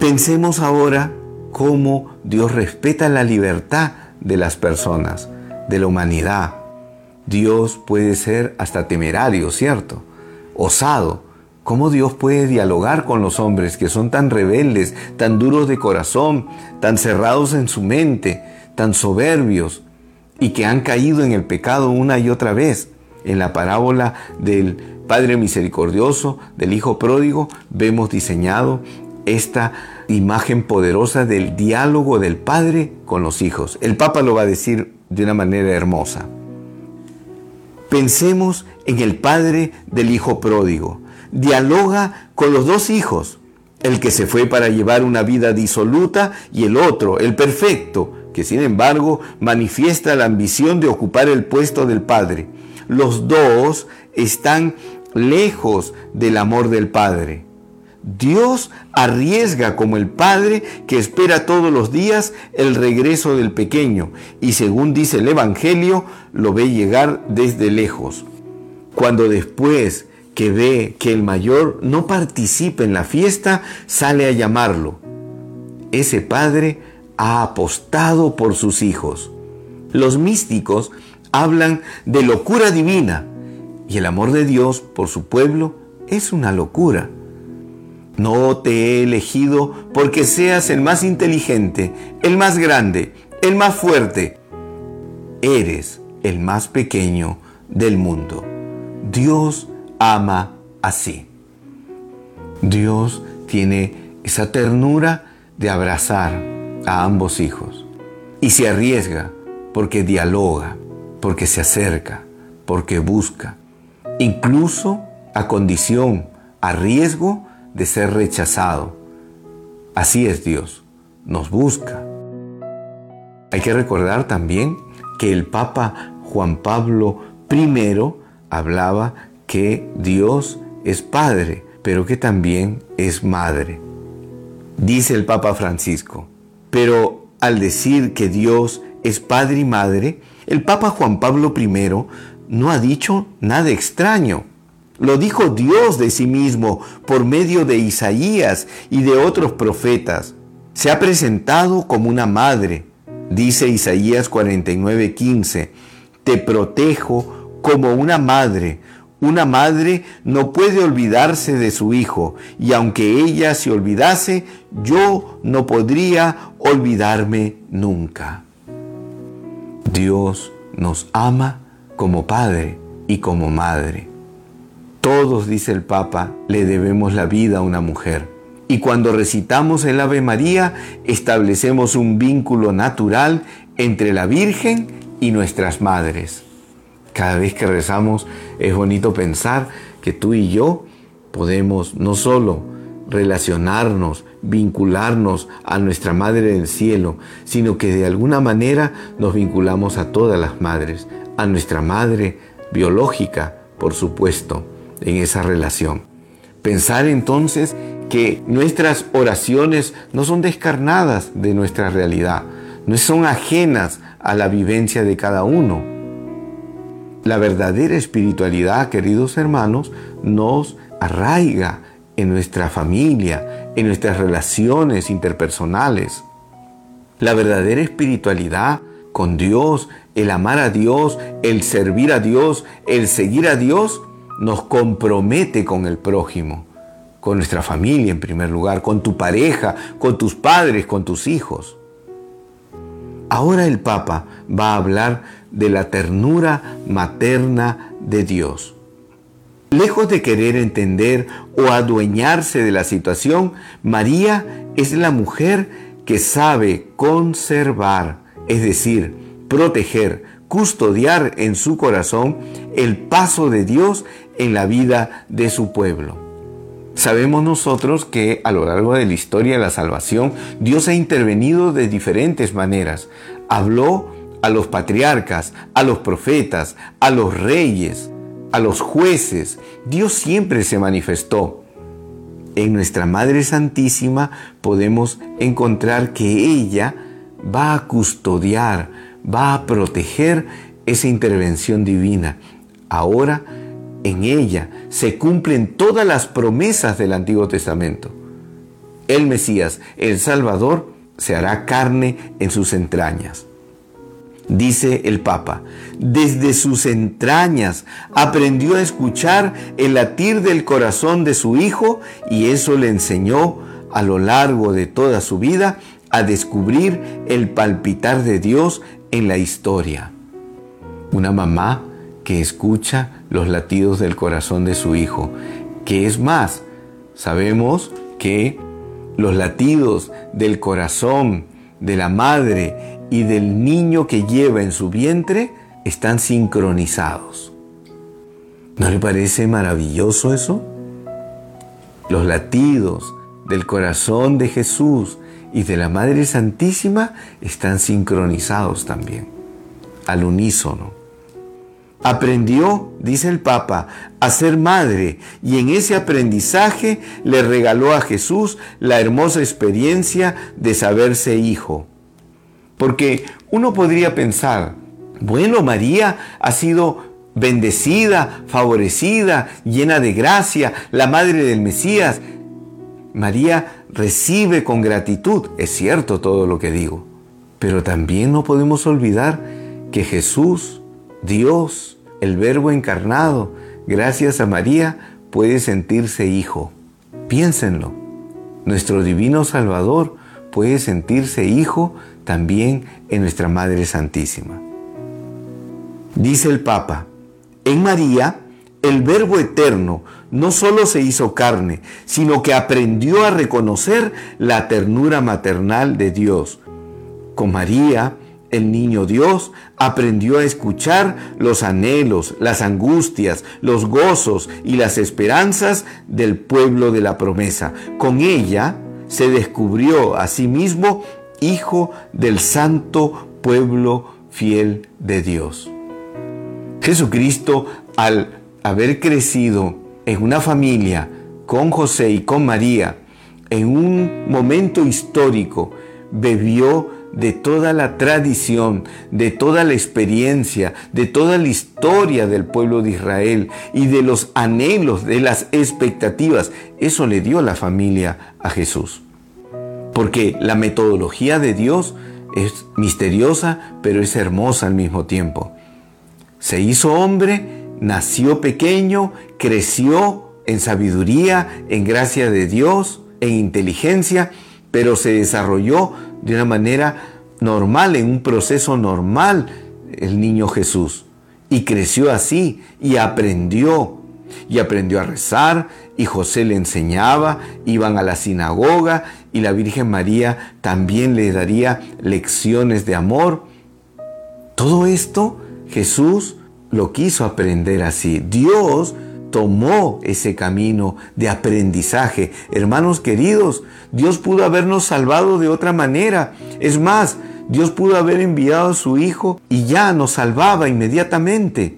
Pensemos 0.00 0.58
ahora 0.58 1.12
cómo 1.52 2.16
Dios 2.24 2.50
respeta 2.50 3.08
la 3.08 3.22
libertad 3.22 3.92
de 4.20 4.38
las 4.38 4.56
personas, 4.56 5.28
de 5.68 5.78
la 5.78 5.86
humanidad. 5.86 6.65
Dios 7.26 7.78
puede 7.84 8.14
ser 8.14 8.54
hasta 8.58 8.88
temerario, 8.88 9.50
¿cierto? 9.50 10.02
Osado. 10.54 11.24
¿Cómo 11.64 11.90
Dios 11.90 12.14
puede 12.14 12.46
dialogar 12.46 13.04
con 13.04 13.22
los 13.22 13.40
hombres 13.40 13.76
que 13.76 13.88
son 13.88 14.10
tan 14.10 14.30
rebeldes, 14.30 14.94
tan 15.16 15.40
duros 15.40 15.66
de 15.66 15.78
corazón, 15.78 16.46
tan 16.80 16.96
cerrados 16.96 17.54
en 17.54 17.66
su 17.66 17.82
mente, 17.82 18.40
tan 18.76 18.94
soberbios 18.94 19.82
y 20.38 20.50
que 20.50 20.64
han 20.64 20.82
caído 20.82 21.24
en 21.24 21.32
el 21.32 21.42
pecado 21.42 21.90
una 21.90 22.20
y 22.20 22.30
otra 22.30 22.52
vez? 22.52 22.90
En 23.24 23.40
la 23.40 23.52
parábola 23.52 24.14
del 24.38 24.76
Padre 25.08 25.36
Misericordioso, 25.36 26.38
del 26.56 26.72
Hijo 26.72 27.00
Pródigo, 27.00 27.48
vemos 27.70 28.10
diseñado 28.10 28.80
esta 29.24 29.72
imagen 30.06 30.62
poderosa 30.62 31.26
del 31.26 31.56
diálogo 31.56 32.20
del 32.20 32.36
Padre 32.36 32.92
con 33.04 33.24
los 33.24 33.42
hijos. 33.42 33.76
El 33.80 33.96
Papa 33.96 34.22
lo 34.22 34.36
va 34.36 34.42
a 34.42 34.46
decir 34.46 34.94
de 35.10 35.24
una 35.24 35.34
manera 35.34 35.72
hermosa. 35.72 36.26
Pensemos 37.88 38.66
en 38.84 38.98
el 38.98 39.16
Padre 39.16 39.72
del 39.86 40.10
Hijo 40.10 40.40
Pródigo. 40.40 41.00
Dialoga 41.32 42.30
con 42.34 42.52
los 42.52 42.66
dos 42.66 42.90
hijos, 42.90 43.38
el 43.82 44.00
que 44.00 44.10
se 44.10 44.26
fue 44.26 44.46
para 44.46 44.68
llevar 44.68 45.04
una 45.04 45.22
vida 45.22 45.52
disoluta 45.52 46.32
y 46.52 46.64
el 46.64 46.76
otro, 46.76 47.18
el 47.18 47.34
perfecto, 47.36 48.12
que 48.34 48.44
sin 48.44 48.60
embargo 48.60 49.20
manifiesta 49.40 50.14
la 50.14 50.26
ambición 50.26 50.80
de 50.80 50.88
ocupar 50.88 51.28
el 51.28 51.44
puesto 51.44 51.86
del 51.86 52.02
Padre. 52.02 52.48
Los 52.88 53.28
dos 53.28 53.86
están 54.14 54.74
lejos 55.14 55.94
del 56.12 56.36
amor 56.36 56.68
del 56.68 56.88
Padre. 56.88 57.45
Dios 58.06 58.70
arriesga 58.92 59.74
como 59.74 59.96
el 59.96 60.06
padre 60.08 60.62
que 60.86 60.96
espera 60.96 61.44
todos 61.44 61.72
los 61.72 61.90
días 61.90 62.32
el 62.52 62.76
regreso 62.76 63.36
del 63.36 63.50
pequeño 63.50 64.12
y 64.40 64.52
según 64.52 64.94
dice 64.94 65.18
el 65.18 65.26
Evangelio, 65.26 66.04
lo 66.32 66.52
ve 66.52 66.70
llegar 66.70 67.26
desde 67.28 67.70
lejos. 67.70 68.24
Cuando 68.94 69.28
después 69.28 70.06
que 70.34 70.52
ve 70.52 70.94
que 71.00 71.12
el 71.12 71.24
mayor 71.24 71.80
no 71.82 72.06
participa 72.06 72.84
en 72.84 72.92
la 72.92 73.02
fiesta, 73.02 73.62
sale 73.86 74.26
a 74.26 74.32
llamarlo. 74.32 75.00
Ese 75.90 76.20
padre 76.20 76.78
ha 77.16 77.42
apostado 77.42 78.36
por 78.36 78.54
sus 78.54 78.82
hijos. 78.82 79.32
Los 79.92 80.16
místicos 80.16 80.92
hablan 81.32 81.82
de 82.04 82.22
locura 82.22 82.70
divina 82.70 83.24
y 83.88 83.98
el 83.98 84.06
amor 84.06 84.30
de 84.30 84.44
Dios 84.44 84.80
por 84.80 85.08
su 85.08 85.26
pueblo 85.26 85.74
es 86.06 86.32
una 86.32 86.52
locura. 86.52 87.10
No 88.16 88.58
te 88.58 88.70
he 88.70 89.02
elegido 89.02 89.74
porque 89.92 90.24
seas 90.24 90.70
el 90.70 90.80
más 90.80 91.02
inteligente, 91.02 91.92
el 92.22 92.36
más 92.36 92.58
grande, 92.58 93.12
el 93.42 93.56
más 93.56 93.74
fuerte. 93.74 94.38
Eres 95.42 96.00
el 96.22 96.38
más 96.38 96.68
pequeño 96.68 97.38
del 97.68 97.98
mundo. 97.98 98.44
Dios 99.12 99.68
ama 99.98 100.56
así. 100.82 101.26
Dios 102.62 103.22
tiene 103.46 103.94
esa 104.24 104.50
ternura 104.50 105.26
de 105.58 105.70
abrazar 105.70 106.42
a 106.86 107.04
ambos 107.04 107.40
hijos 107.40 107.86
y 108.40 108.50
se 108.50 108.68
arriesga 108.68 109.30
porque 109.72 110.02
dialoga, 110.02 110.76
porque 111.20 111.46
se 111.46 111.60
acerca, 111.60 112.22
porque 112.64 112.98
busca, 112.98 113.56
incluso 114.18 115.00
a 115.34 115.48
condición, 115.48 116.26
a 116.60 116.72
riesgo 116.72 117.45
de 117.76 117.84
ser 117.86 118.14
rechazado. 118.14 118.96
Así 119.94 120.26
es 120.26 120.44
Dios, 120.44 120.82
nos 121.26 121.50
busca. 121.50 122.02
Hay 123.52 123.60
que 123.60 123.74
recordar 123.74 124.26
también 124.26 124.76
que 125.18 125.32
el 125.32 125.46
Papa 125.46 126.14
Juan 126.24 126.56
Pablo 126.56 127.20
I 127.50 127.94
hablaba 128.50 129.14
que 129.46 129.88
Dios 129.96 130.58
es 130.84 131.02
Padre, 131.02 131.64
pero 131.82 132.06
que 132.06 132.16
también 132.16 132.82
es 132.96 133.22
Madre. 133.22 133.80
Dice 134.78 135.14
el 135.14 135.24
Papa 135.24 135.54
Francisco, 135.54 136.26
pero 136.70 137.26
al 137.40 137.60
decir 137.60 138.14
que 138.14 138.28
Dios 138.28 138.82
es 139.04 139.20
Padre 139.20 139.60
y 139.60 139.64
Madre, 139.64 140.20
el 140.46 140.62
Papa 140.62 140.90
Juan 140.90 141.20
Pablo 141.20 141.52
I 141.56 141.68
no 142.48 142.70
ha 142.70 142.78
dicho 142.78 143.26
nada 143.40 143.70
extraño. 143.70 144.44
Lo 144.98 145.18
dijo 145.18 145.50
Dios 145.50 145.98
de 145.98 146.10
sí 146.10 146.26
mismo 146.26 146.80
por 147.06 147.24
medio 147.24 147.64
de 147.64 147.76
Isaías 147.76 148.66
y 148.90 149.02
de 149.02 149.18
otros 149.18 149.52
profetas. 149.52 150.34
Se 150.72 150.90
ha 150.90 150.98
presentado 150.98 151.86
como 151.86 152.08
una 152.08 152.26
madre. 152.26 152.84
Dice 153.30 153.68
Isaías 153.68 154.30
49:15, 154.30 155.70
te 156.24 156.38
protejo 156.38 157.58
como 157.62 157.94
una 157.94 158.18
madre. 158.18 158.80
Una 159.20 159.46
madre 159.46 160.04
no 160.24 160.52
puede 160.52 160.84
olvidarse 160.84 161.54
de 161.54 161.70
su 161.70 161.94
hijo, 161.94 162.34
y 162.58 162.74
aunque 162.74 163.20
ella 163.20 163.54
se 163.54 163.70
olvidase, 163.70 164.44
yo 164.82 165.40
no 165.42 165.66
podría 165.66 166.52
olvidarme 166.58 167.56
nunca. 167.70 168.44
Dios 169.92 170.52
nos 170.76 171.08
ama 171.14 171.60
como 171.96 172.26
padre 172.26 172.78
y 173.08 173.18
como 173.18 173.48
madre. 173.48 174.15
Todos, 175.06 175.46
dice 175.46 175.70
el 175.70 175.84
Papa, 175.84 176.32
le 176.48 176.64
debemos 176.64 177.14
la 177.14 177.26
vida 177.26 177.58
a 177.58 177.62
una 177.62 177.80
mujer. 177.80 178.28
Y 178.66 178.80
cuando 178.80 179.12
recitamos 179.12 179.84
el 179.84 180.00
Ave 180.00 180.20
María, 180.20 180.74
establecemos 181.04 181.94
un 181.94 182.18
vínculo 182.18 182.72
natural 182.72 183.44
entre 183.76 184.12
la 184.12 184.26
Virgen 184.26 184.88
y 185.20 185.30
nuestras 185.30 185.80
madres. 185.80 186.42
Cada 187.12 187.38
vez 187.38 187.54
que 187.54 187.68
rezamos 187.68 188.26
es 188.58 188.74
bonito 188.74 189.14
pensar 189.14 189.68
que 190.00 190.12
tú 190.12 190.34
y 190.34 190.48
yo 190.48 190.86
podemos 191.30 191.94
no 191.94 192.16
solo 192.16 192.62
relacionarnos, 193.08 194.24
vincularnos 194.42 195.48
a 195.62 195.78
nuestra 195.78 196.14
Madre 196.14 196.54
del 196.54 196.66
Cielo, 196.66 197.16
sino 197.44 197.78
que 197.78 197.94
de 197.94 198.06
alguna 198.06 198.40
manera 198.40 198.92
nos 199.20 199.34
vinculamos 199.34 199.98
a 199.98 200.10
todas 200.10 200.40
las 200.40 200.60
madres, 200.60 201.06
a 201.36 201.46
nuestra 201.46 201.80
Madre 201.80 202.40
biológica, 202.72 203.54
por 203.78 203.94
supuesto 203.94 204.74
en 205.00 205.16
esa 205.16 205.42
relación. 205.42 206.02
Pensar 206.62 207.06
entonces 207.06 207.76
que 208.08 208.42
nuestras 208.46 209.06
oraciones 209.12 209.94
no 210.12 210.24
son 210.24 210.42
descarnadas 210.42 211.30
de 211.34 211.54
nuestra 211.54 211.90
realidad, 211.90 212.42
no 212.86 212.96
son 212.96 213.24
ajenas 213.24 214.00
a 214.20 214.34
la 214.34 214.48
vivencia 214.48 215.04
de 215.04 215.16
cada 215.16 215.44
uno. 215.44 215.82
La 217.24 217.38
verdadera 217.38 217.96
espiritualidad, 217.96 218.88
queridos 218.88 219.36
hermanos, 219.36 219.92
nos 220.22 220.76
arraiga 221.00 221.80
en 222.16 222.30
nuestra 222.30 222.68
familia, 222.70 223.72
en 223.76 223.86
nuestras 223.86 224.18
relaciones 224.18 225.10
interpersonales. 225.10 226.22
La 227.18 227.34
verdadera 227.34 227.80
espiritualidad 227.80 228.80
con 229.12 229.36
Dios, 229.36 229.88
el 230.14 230.30
amar 230.30 230.58
a 230.58 230.70
Dios, 230.70 231.18
el 231.42 231.62
servir 231.62 232.12
a 232.12 232.20
Dios, 232.20 232.64
el 232.86 233.08
seguir 233.08 233.48
a 233.48 233.56
Dios, 233.56 234.02
nos 234.38 234.62
compromete 234.62 235.64
con 235.64 235.86
el 235.86 235.98
prójimo, 235.98 236.66
con 237.20 237.38
nuestra 237.38 237.62
familia 237.62 238.12
en 238.12 238.20
primer 238.20 238.50
lugar, 238.50 238.82
con 238.82 239.02
tu 239.02 239.16
pareja, 239.16 239.74
con 239.98 240.18
tus 240.18 240.34
padres, 240.34 240.86
con 240.86 241.04
tus 241.04 241.26
hijos. 241.26 241.76
Ahora 243.28 243.66
el 243.66 243.80
Papa 243.80 244.24
va 244.48 244.74
a 244.74 244.76
hablar 244.76 245.22
de 245.50 245.68
la 245.68 245.90
ternura 245.90 246.76
materna 246.88 247.92
de 248.00 248.24
Dios. 248.24 248.74
Lejos 249.70 250.08
de 250.08 250.22
querer 250.22 250.54
entender 250.54 251.26
o 251.56 251.72
adueñarse 251.72 252.62
de 252.62 252.70
la 252.70 252.84
situación, 252.84 253.52
María 253.82 254.64
es 254.76 254.92
la 254.92 255.10
mujer 255.10 255.68
que 256.04 256.18
sabe 256.18 256.86
conservar, 256.94 258.18
es 258.46 258.62
decir, 258.62 259.25
proteger, 259.48 260.24
custodiar 260.48 261.34
en 261.36 261.54
su 261.54 261.76
corazón 261.76 262.36
el 262.76 262.96
paso 262.96 263.50
de 263.50 263.64
Dios 263.64 264.04
en 264.38 264.54
la 264.54 264.66
vida 264.66 265.24
de 265.28 265.50
su 265.50 265.72
pueblo. 265.72 266.26
Sabemos 266.94 267.42
nosotros 267.42 268.06
que 268.06 268.40
a 268.42 268.52
lo 268.52 268.64
largo 268.64 268.94
de 268.94 269.04
la 269.04 269.12
historia 269.12 269.54
de 269.54 269.60
la 269.60 269.70
salvación, 269.70 270.32
Dios 270.60 270.88
ha 270.88 270.94
intervenido 270.94 271.72
de 271.74 271.88
diferentes 271.88 272.54
maneras. 272.54 273.08
Habló 273.50 274.08
a 274.40 274.48
los 274.48 274.66
patriarcas, 274.66 275.52
a 275.74 275.82
los 275.82 275.98
profetas, 275.98 276.76
a 277.00 277.10
los 277.10 277.38
reyes, 277.38 278.10
a 278.50 278.60
los 278.60 278.80
jueces. 278.80 279.58
Dios 279.84 280.14
siempre 280.14 280.64
se 280.64 280.78
manifestó. 280.78 281.64
En 282.54 282.72
nuestra 282.72 283.04
Madre 283.04 283.44
Santísima 283.44 284.30
podemos 284.62 285.18
encontrar 285.38 286.14
que 286.14 286.46
ella 286.46 286.94
va 287.54 287.74
a 287.74 287.86
custodiar, 287.86 288.88
va 289.32 289.54
a 289.54 289.66
proteger 289.66 290.46
esa 290.86 291.08
intervención 291.08 291.84
divina. 291.84 292.38
Ahora 292.88 293.42
en 294.04 294.24
ella 294.24 294.70
se 294.88 295.18
cumplen 295.18 295.76
todas 295.76 296.06
las 296.06 296.26
promesas 296.26 296.98
del 296.98 297.12
Antiguo 297.12 297.48
Testamento. 297.48 298.10
El 299.08 299.26
Mesías, 299.26 299.80
el 299.96 300.18
Salvador, 300.18 300.92
se 301.18 301.34
hará 301.34 301.66
carne 301.66 302.16
en 302.38 302.50
sus 302.50 302.72
entrañas. 302.72 303.46
Dice 304.48 305.02
el 305.06 305.20
Papa, 305.20 305.62
desde 305.98 306.54
sus 306.54 306.86
entrañas 306.86 307.84
aprendió 308.14 308.76
a 308.76 308.80
escuchar 308.80 309.54
el 309.76 309.94
latir 309.94 310.40
del 310.42 310.64
corazón 310.64 311.24
de 311.24 311.34
su 311.34 311.56
Hijo 311.56 312.00
y 312.30 312.50
eso 312.50 312.76
le 312.76 312.88
enseñó 312.88 313.58
a 313.92 314.02
lo 314.02 314.20
largo 314.20 314.72
de 314.72 314.86
toda 314.86 315.20
su 315.20 315.40
vida 315.40 315.80
a 316.10 316.22
descubrir 316.22 317.00
el 317.26 317.48
palpitar 317.48 318.22
de 318.22 318.38
Dios 318.38 318.82
en 319.10 319.28
la 319.28 319.36
historia. 319.36 320.12
Una 321.12 321.32
mamá 321.32 321.82
que 322.24 322.40
escucha 322.40 323.22
los 323.30 323.48
latidos 323.48 323.98
del 323.98 324.16
corazón 324.16 324.64
de 324.64 324.74
su 324.74 324.96
hijo. 324.96 325.30
Que 325.84 326.06
es 326.06 326.18
más, 326.18 326.62
sabemos 327.14 327.92
que 328.18 328.58
los 329.16 329.34
latidos 329.34 330.10
del 330.32 330.58
corazón 330.58 331.44
de 331.80 331.96
la 331.96 332.08
madre 332.08 332.98
y 333.10 333.22
del 333.22 333.62
niño 333.62 334.06
que 334.06 334.24
lleva 334.24 334.62
en 334.62 334.72
su 334.72 334.90
vientre 334.90 335.52
están 335.84 336.18
sincronizados. 336.18 337.52
¿No 338.76 338.90
le 338.90 338.98
parece 338.98 339.46
maravilloso 339.46 340.34
eso? 340.34 340.62
Los 342.10 342.26
latidos 342.26 343.14
del 343.48 343.66
corazón 343.66 344.36
de 344.36 344.48
Jesús 344.48 345.18
y 345.56 345.62
de 345.62 345.78
la 345.78 345.88
Madre 345.88 346.26
Santísima 346.26 347.14
están 347.40 347.78
sincronizados 347.78 348.84
también, 348.84 349.26
al 350.06 350.22
unísono. 350.22 350.92
Aprendió, 352.02 352.92
dice 353.00 353.30
el 353.30 353.40
Papa, 353.40 353.88
a 354.20 354.28
ser 354.28 354.58
madre 354.58 355.18
y 355.42 355.58
en 355.58 355.70
ese 355.70 355.94
aprendizaje 355.94 357.00
le 357.24 357.40
regaló 357.40 357.94
a 357.94 358.02
Jesús 358.02 358.58
la 358.80 359.00
hermosa 359.00 359.40
experiencia 359.40 360.36
de 360.56 360.74
saberse 360.74 361.36
hijo. 361.36 361.86
Porque 362.76 363.24
uno 363.50 363.72
podría 363.72 364.14
pensar, 364.14 364.74
bueno, 365.22 365.62
María 365.62 366.18
ha 366.38 366.52
sido 366.52 367.02
bendecida, 367.34 368.42
favorecida, 368.46 369.48
llena 369.64 370.00
de 370.00 370.12
gracia, 370.12 370.74
la 370.90 371.06
madre 371.06 371.44
del 371.44 371.62
Mesías. 371.62 372.20
María 373.14 373.84
recibe 373.90 374.64
con 374.64 374.80
gratitud, 374.80 375.48
es 375.58 375.70
cierto 375.70 376.20
todo 376.20 376.46
lo 376.46 376.58
que 376.58 376.70
digo, 376.70 377.04
pero 377.58 377.82
también 377.82 378.32
no 378.32 378.44
podemos 378.44 378.86
olvidar 378.86 379.40
que 379.92 380.04
Jesús 380.04 380.82
Dios, 381.22 381.98
el 382.20 382.36
Verbo 382.36 382.70
encarnado, 382.70 383.52
gracias 383.86 384.40
a 384.40 384.46
María, 384.46 385.16
puede 385.30 385.58
sentirse 385.58 386.26
hijo. 386.26 386.70
Piénsenlo. 387.28 387.92
Nuestro 388.64 389.02
Divino 389.02 389.44
Salvador 389.44 390.16
puede 390.52 390.78
sentirse 390.78 391.44
hijo 391.44 391.94
también 392.24 392.84
en 393.08 393.22
nuestra 393.22 393.48
Madre 393.48 393.84
Santísima. 393.86 394.60
Dice 396.14 396.48
el 396.48 396.60
Papa, 396.60 397.06
en 397.64 397.82
María 397.82 398.40
el 398.82 399.02
Verbo 399.02 399.38
eterno 399.38 400.02
no 400.36 400.52
solo 400.52 400.86
se 400.86 401.00
hizo 401.00 401.34
carne, 401.34 401.80
sino 402.04 402.42
que 402.42 402.54
aprendió 402.54 403.24
a 403.24 403.30
reconocer 403.30 404.12
la 404.38 404.68
ternura 404.68 405.20
maternal 405.20 405.96
de 405.96 406.10
Dios. 406.10 406.60
Con 407.34 407.52
María, 407.52 408.16
el 408.50 408.70
niño 408.70 409.06
Dios 409.06 409.52
aprendió 409.76 410.38
a 410.38 410.44
escuchar 410.44 411.16
los 411.38 411.62
anhelos, 411.62 412.34
las 412.38 412.62
angustias, 412.62 413.44
los 413.60 413.86
gozos 413.86 414.48
y 414.64 414.76
las 414.76 414.98
esperanzas 414.98 415.84
del 416.06 416.38
pueblo 416.38 416.92
de 416.92 417.00
la 417.00 417.18
promesa. 417.18 417.72
Con 417.98 418.20
ella 418.20 418.76
se 419.08 419.28
descubrió 419.28 420.16
a 420.16 420.26
sí 420.26 420.48
mismo 420.48 421.02
hijo 421.40 421.90
del 422.12 422.38
santo 422.38 423.28
pueblo 423.42 424.14
fiel 424.30 424.88
de 424.98 425.22
Dios. 425.22 425.70
Jesucristo, 426.80 427.66
al 427.96 428.38
haber 428.62 429.00
crecido 429.00 429.85
en 430.06 430.22
una 430.22 430.40
familia 430.40 431.08
con 431.46 431.70
José 431.70 432.10
y 432.10 432.20
con 432.20 432.46
María, 432.46 432.96
en 433.50 433.76
un 433.76 434.30
momento 434.30 434.86
histórico, 434.86 435.72
bebió 436.10 436.90
de 437.12 437.32
toda 437.32 437.72
la 437.72 437.96
tradición, 437.98 438.84
de 439.10 439.30
toda 439.30 439.64
la 439.64 439.72
experiencia, 439.72 440.74
de 440.92 441.06
toda 441.06 441.38
la 441.38 441.48
historia 441.48 442.26
del 442.26 442.44
pueblo 442.44 442.82
de 442.82 442.90
Israel 442.90 443.48
y 443.72 443.86
de 443.86 444.02
los 444.02 444.30
anhelos, 444.34 445.04
de 445.04 445.20
las 445.20 445.48
expectativas. 445.52 446.52
Eso 446.78 447.06
le 447.06 447.20
dio 447.20 447.40
la 447.42 447.54
familia 447.54 448.34
a 448.38 448.50
Jesús. 448.50 449.02
Porque 449.94 450.36
la 450.40 450.56
metodología 450.56 451.38
de 451.38 451.54
Dios 451.54 451.94
es 452.34 452.66
misteriosa, 452.76 453.78
pero 453.82 454.02
es 454.02 454.14
hermosa 454.14 454.66
al 454.66 454.74
mismo 454.74 455.06
tiempo. 455.06 455.52
Se 456.38 456.60
hizo 456.60 456.92
hombre, 456.92 457.65
nació 457.80 458.40
pequeño, 458.40 459.12
creció 459.38 460.32
en 460.46 460.60
sabiduría, 460.60 461.64
en 461.68 461.84
gracia 461.84 462.30
de 462.30 462.46
Dios, 462.46 463.00
en 463.20 463.30
inteligencia, 463.30 464.30
pero 464.70 464.96
se 464.96 465.12
desarrolló 465.12 465.92
de 466.22 466.34
una 466.34 466.44
manera 466.44 467.14
normal, 467.40 467.96
en 467.96 468.10
un 468.10 468.22
proceso 468.22 468.76
normal, 468.76 469.46
el 469.92 470.20
niño 470.20 470.48
Jesús. 470.48 471.04
Y 471.48 471.64
creció 471.64 472.10
así 472.10 472.62
y 472.80 472.96
aprendió. 472.96 473.98
Y 474.48 474.58
aprendió 474.58 475.00
a 475.00 475.04
rezar 475.04 475.68
y 475.96 476.04
José 476.04 476.44
le 476.44 476.56
enseñaba, 476.56 477.38
iban 477.64 477.96
a 477.96 478.02
la 478.02 478.16
sinagoga 478.16 479.04
y 479.32 479.40
la 479.40 479.52
Virgen 479.52 479.88
María 479.88 480.56
también 480.60 481.14
le 481.14 481.30
daría 481.30 481.80
lecciones 482.00 482.86
de 482.86 482.96
amor. 482.96 483.44
Todo 484.56 484.86
esto 484.86 485.40
Jesús 485.68 486.36
lo 486.70 486.92
quiso 486.92 487.24
aprender 487.24 487.82
así. 487.82 488.22
Dios 488.28 488.94
tomó 489.30 490.00
ese 490.02 490.34
camino 490.34 490.96
de 491.16 491.28
aprendizaje. 491.28 492.32
Hermanos 492.52 493.00
queridos, 493.00 493.62
Dios 493.92 494.18
pudo 494.18 494.44
habernos 494.44 494.84
salvado 494.84 495.38
de 495.38 495.48
otra 495.48 495.72
manera. 495.72 496.34
Es 496.60 496.78
más, 496.78 497.18
Dios 497.48 497.70
pudo 497.70 497.96
haber 497.96 498.20
enviado 498.20 498.70
a 498.70 498.74
su 498.74 498.98
Hijo 498.98 499.40
y 499.48 499.64
ya 499.64 499.92
nos 499.92 500.12
salvaba 500.12 500.68
inmediatamente. 500.68 501.76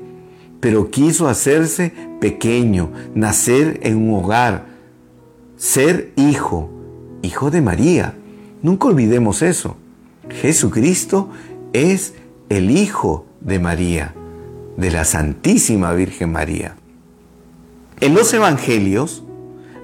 Pero 0.61 0.90
quiso 0.90 1.29
hacerse 1.29 1.92
pequeño, 2.20 2.90
nacer 3.14 3.79
en 3.83 3.96
un 3.96 4.14
hogar, 4.14 4.66
ser 5.57 6.12
hijo, 6.16 6.70
hijo 7.22 7.51
de 7.51 7.61
María. 7.61 8.14
Nunca 8.62 8.88
olvidemos 8.88 9.42
eso. 9.42 9.77
Jesucristo 10.31 11.31
es 11.72 12.14
el 12.48 12.70
Hijo 12.70 13.27
de 13.40 13.59
María, 13.59 14.14
de 14.79 14.93
la 14.93 15.05
Santísima 15.05 15.93
Virgen 15.93 16.31
María. 16.31 16.77
En 18.01 18.14
los 18.14 18.33
Evangelios, 18.33 19.25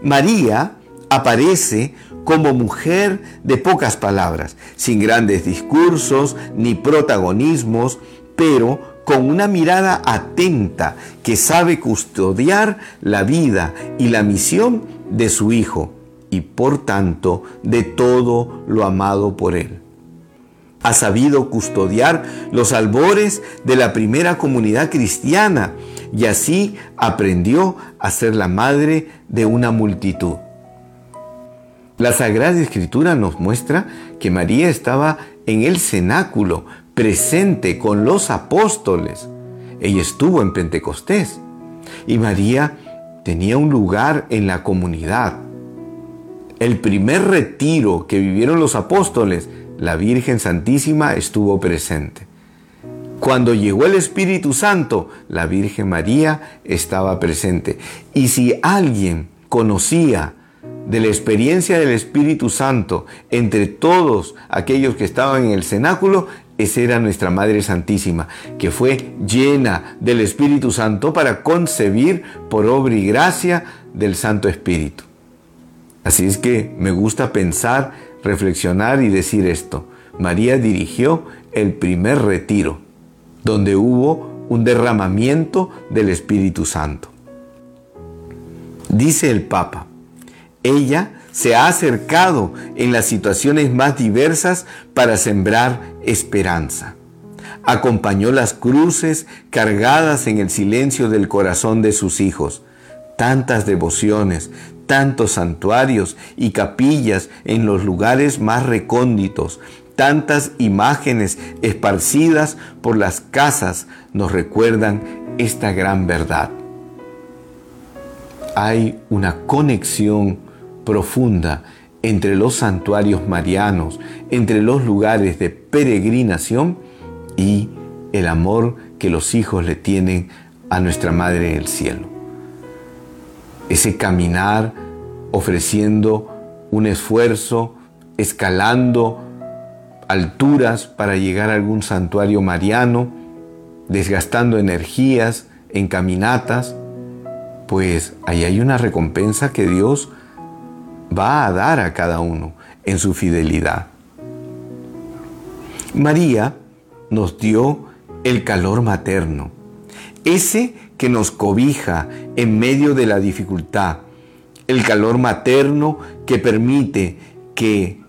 María 0.03 0.77
aparece 1.11 1.95
como 2.23 2.55
mujer 2.55 3.21
de 3.43 3.57
pocas 3.57 3.97
palabras, 3.97 4.57
sin 4.77 5.01
grandes 5.01 5.45
discursos 5.45 6.37
ni 6.57 6.77
protagonismos, 6.77 7.99
pero 8.37 9.03
con 9.05 9.29
una 9.29 9.49
mirada 9.49 10.01
atenta 10.07 10.95
que 11.25 11.37
sabe 11.37 11.81
custodiar 11.81 12.79
la 13.03 13.25
vida 13.25 13.75
y 13.99 14.09
la 14.09 14.23
misión 14.23 14.85
de 15.11 15.29
su 15.29 15.53
Hijo 15.53 15.93
y 16.31 16.41
por 16.41 16.87
tanto 16.87 17.43
de 17.65 17.83
todo 17.83 18.63
lo 18.69 18.85
amado 18.85 19.37
por 19.37 19.57
Él. 19.57 19.84
Ha 20.85 20.92
sabido 20.92 21.51
custodiar 21.51 22.23
los 22.53 22.73
albores 22.73 23.42
de 23.64 23.75
la 23.75 23.92
primera 23.92 24.38
comunidad 24.38 24.90
cristiana 24.90 25.73
y 26.16 26.27
así 26.27 26.77
aprendió 26.97 27.77
a 27.99 28.11
ser 28.11 28.37
la 28.37 28.47
madre 28.47 29.09
de 29.29 29.47
una 29.47 29.73
multitud. 29.73 30.37
La 31.97 32.12
Sagrada 32.12 32.61
Escritura 32.61 33.14
nos 33.14 33.40
muestra 33.40 33.87
que 34.20 34.31
María 34.31 34.68
estaba 34.68 35.18
en 35.47 35.62
el 35.62 35.79
cenáculo, 35.79 36.66
presente 36.94 37.79
con 37.79 38.05
los 38.05 38.31
apóstoles. 38.31 39.29
Ella 39.81 40.03
estuvo 40.03 40.42
en 40.42 40.53
Pentecostés. 40.53 41.40
Y 42.07 42.18
María 42.18 42.77
tenía 43.25 43.57
un 43.57 43.70
lugar 43.70 44.27
en 44.29 44.47
la 44.47 44.62
comunidad. 44.62 45.38
El 46.59 46.79
primer 46.79 47.23
retiro 47.29 48.07
que 48.07 48.18
vivieron 48.18 48.61
los 48.61 48.75
apóstoles, 48.75 49.49
la 49.85 49.97
Virgen 49.97 50.40
Santísima 50.40 51.14
estuvo 51.14 51.61
presente. 51.61 52.27
Cuando 53.20 53.53
llegó 53.53 53.85
el 53.85 53.94
Espíritu 53.94 54.55
Santo, 54.55 55.11
la 55.29 55.47
Virgen 55.47 55.88
María 55.90 56.59
estaba 56.64 57.20
presente. 57.20 57.79
Y 58.14 58.29
si 58.29 58.59
alguien 58.62 59.29
conocía 59.49 60.33
de 60.88 61.01
la 61.01 61.09
experiencia 61.09 61.79
del 61.79 61.90
Espíritu 61.90 62.49
Santo 62.49 63.07
entre 63.31 63.66
todos 63.66 64.35
aquellos 64.49 64.97
que 64.97 65.05
estaban 65.05 65.44
en 65.44 65.51
el 65.53 65.64
cenáculo, 65.64 66.29
esa 66.57 66.81
era 66.81 66.99
nuestra 66.99 67.31
Madre 67.31 67.61
Santísima, 67.62 68.29
que 68.59 68.70
fue 68.70 69.14
llena 69.27 69.97
del 70.01 70.20
Espíritu 70.20 70.70
Santo 70.70 71.12
para 71.12 71.42
concebir 71.42 72.23
por 72.49 72.66
obra 72.66 72.94
y 72.94 73.07
gracia 73.07 73.64
del 73.92 74.16
Santo 74.16 74.49
Espíritu. 74.49 75.05
Así 76.05 76.27
es 76.27 76.37
que 76.37 76.75
me 76.79 76.90
gusta 76.90 77.33
pensar, 77.33 77.92
reflexionar 78.25 79.03
y 79.03 79.09
decir 79.09 79.47
esto. 79.47 79.87
María 80.19 80.59
dirigió 80.59 81.25
el 81.53 81.75
primer 81.75 82.23
retiro, 82.23 82.81
donde 83.45 83.77
hubo 83.77 84.47
un 84.49 84.65
derramamiento 84.65 85.71
del 85.91 86.09
Espíritu 86.09 86.65
Santo. 86.67 87.09
Dice 88.89 89.31
el 89.31 89.43
Papa, 89.43 89.87
ella 90.63 91.13
se 91.33 91.55
ha 91.55 91.67
acercado 91.67 92.53
en 92.77 92.93
las 92.93 93.07
situaciones 93.07 93.73
más 93.73 93.97
diversas 93.97 94.67
para 94.95 95.17
sembrar 95.17 95.81
esperanza. 96.05 96.95
Acompañó 97.65 98.31
las 98.31 98.55
cruces 98.55 99.27
cargadas 99.51 100.27
en 100.27 100.39
el 100.39 100.51
silencio 100.51 101.09
del 101.09 101.29
corazón 101.29 101.83
de 101.83 101.93
sus 101.93 102.21
hijos. 102.21 102.63
Tantas 103.17 103.67
devociones, 103.67 104.51
tantos 104.87 105.33
santuarios 105.33 106.16
y 106.37 106.51
capillas 106.51 107.31
en 107.44 107.66
los 107.66 107.85
lugares 107.85 108.40
más 108.40 108.64
recónditos, 108.64 109.61
tantas 109.97 110.53
imágenes 110.59 111.38
esparcidas 111.62 112.57
por 112.83 112.97
las 112.97 113.20
casas 113.20 113.87
nos 114.12 114.33
recuerdan 114.33 115.03
esta 115.38 115.73
gran 115.73 116.07
verdad. 116.07 116.51
Hay 118.57 118.99
una 119.11 119.40
conexión 119.47 120.38
profunda 120.85 121.64
entre 122.03 122.37
los 122.37 122.57
santuarios 122.57 123.27
marianos, 123.27 123.99
entre 124.31 124.62
los 124.62 124.85
lugares 124.85 125.38
de 125.38 125.51
peregrinación 125.51 126.79
y 127.37 127.70
el 128.12 128.29
amor 128.29 128.77
que 128.99 129.11
los 129.11 129.35
hijos 129.35 129.64
le 129.64 129.75
tienen 129.75 130.29
a 130.70 130.81
nuestra 130.81 131.12
Madre 131.12 131.53
en 131.53 131.57
el 131.57 131.66
cielo. 131.66 132.13
Ese 133.68 133.96
caminar 133.96 134.72
ofreciendo 135.33 136.31
un 136.70 136.87
esfuerzo, 136.87 137.74
escalando 138.16 139.20
alturas 140.09 140.87
para 140.87 141.16
llegar 141.16 141.50
a 141.50 141.55
algún 141.55 141.83
santuario 141.83 142.40
mariano, 142.42 143.09
desgastando 143.88 144.59
energías 144.59 145.46
en 145.70 145.88
caminatas, 145.88 146.74
pues 147.66 148.14
ahí 148.27 148.44
hay 148.44 148.61
una 148.61 148.79
recompensa 148.79 149.53
que 149.53 149.66
Dios 149.66 150.11
va 151.16 151.46
a 151.46 151.53
dar 151.53 151.81
a 151.81 151.92
cada 151.94 152.20
uno 152.20 152.53
en 152.85 152.98
su 152.98 153.14
fidelidad. 153.14 153.87
María 155.94 156.55
nos 157.11 157.38
dio 157.38 157.87
el 158.24 158.44
calor 158.44 158.83
materno, 158.83 159.50
ese 160.25 160.75
que 160.97 161.09
nos 161.09 161.31
cobija 161.31 162.09
en 162.37 162.59
medio 162.59 162.95
de 162.95 163.07
la 163.07 163.21
dificultad, 163.21 163.99
el 164.67 164.83
calor 164.83 165.19
materno 165.19 165.99
que 166.27 166.39
permite 166.39 167.19
que 167.55 168.01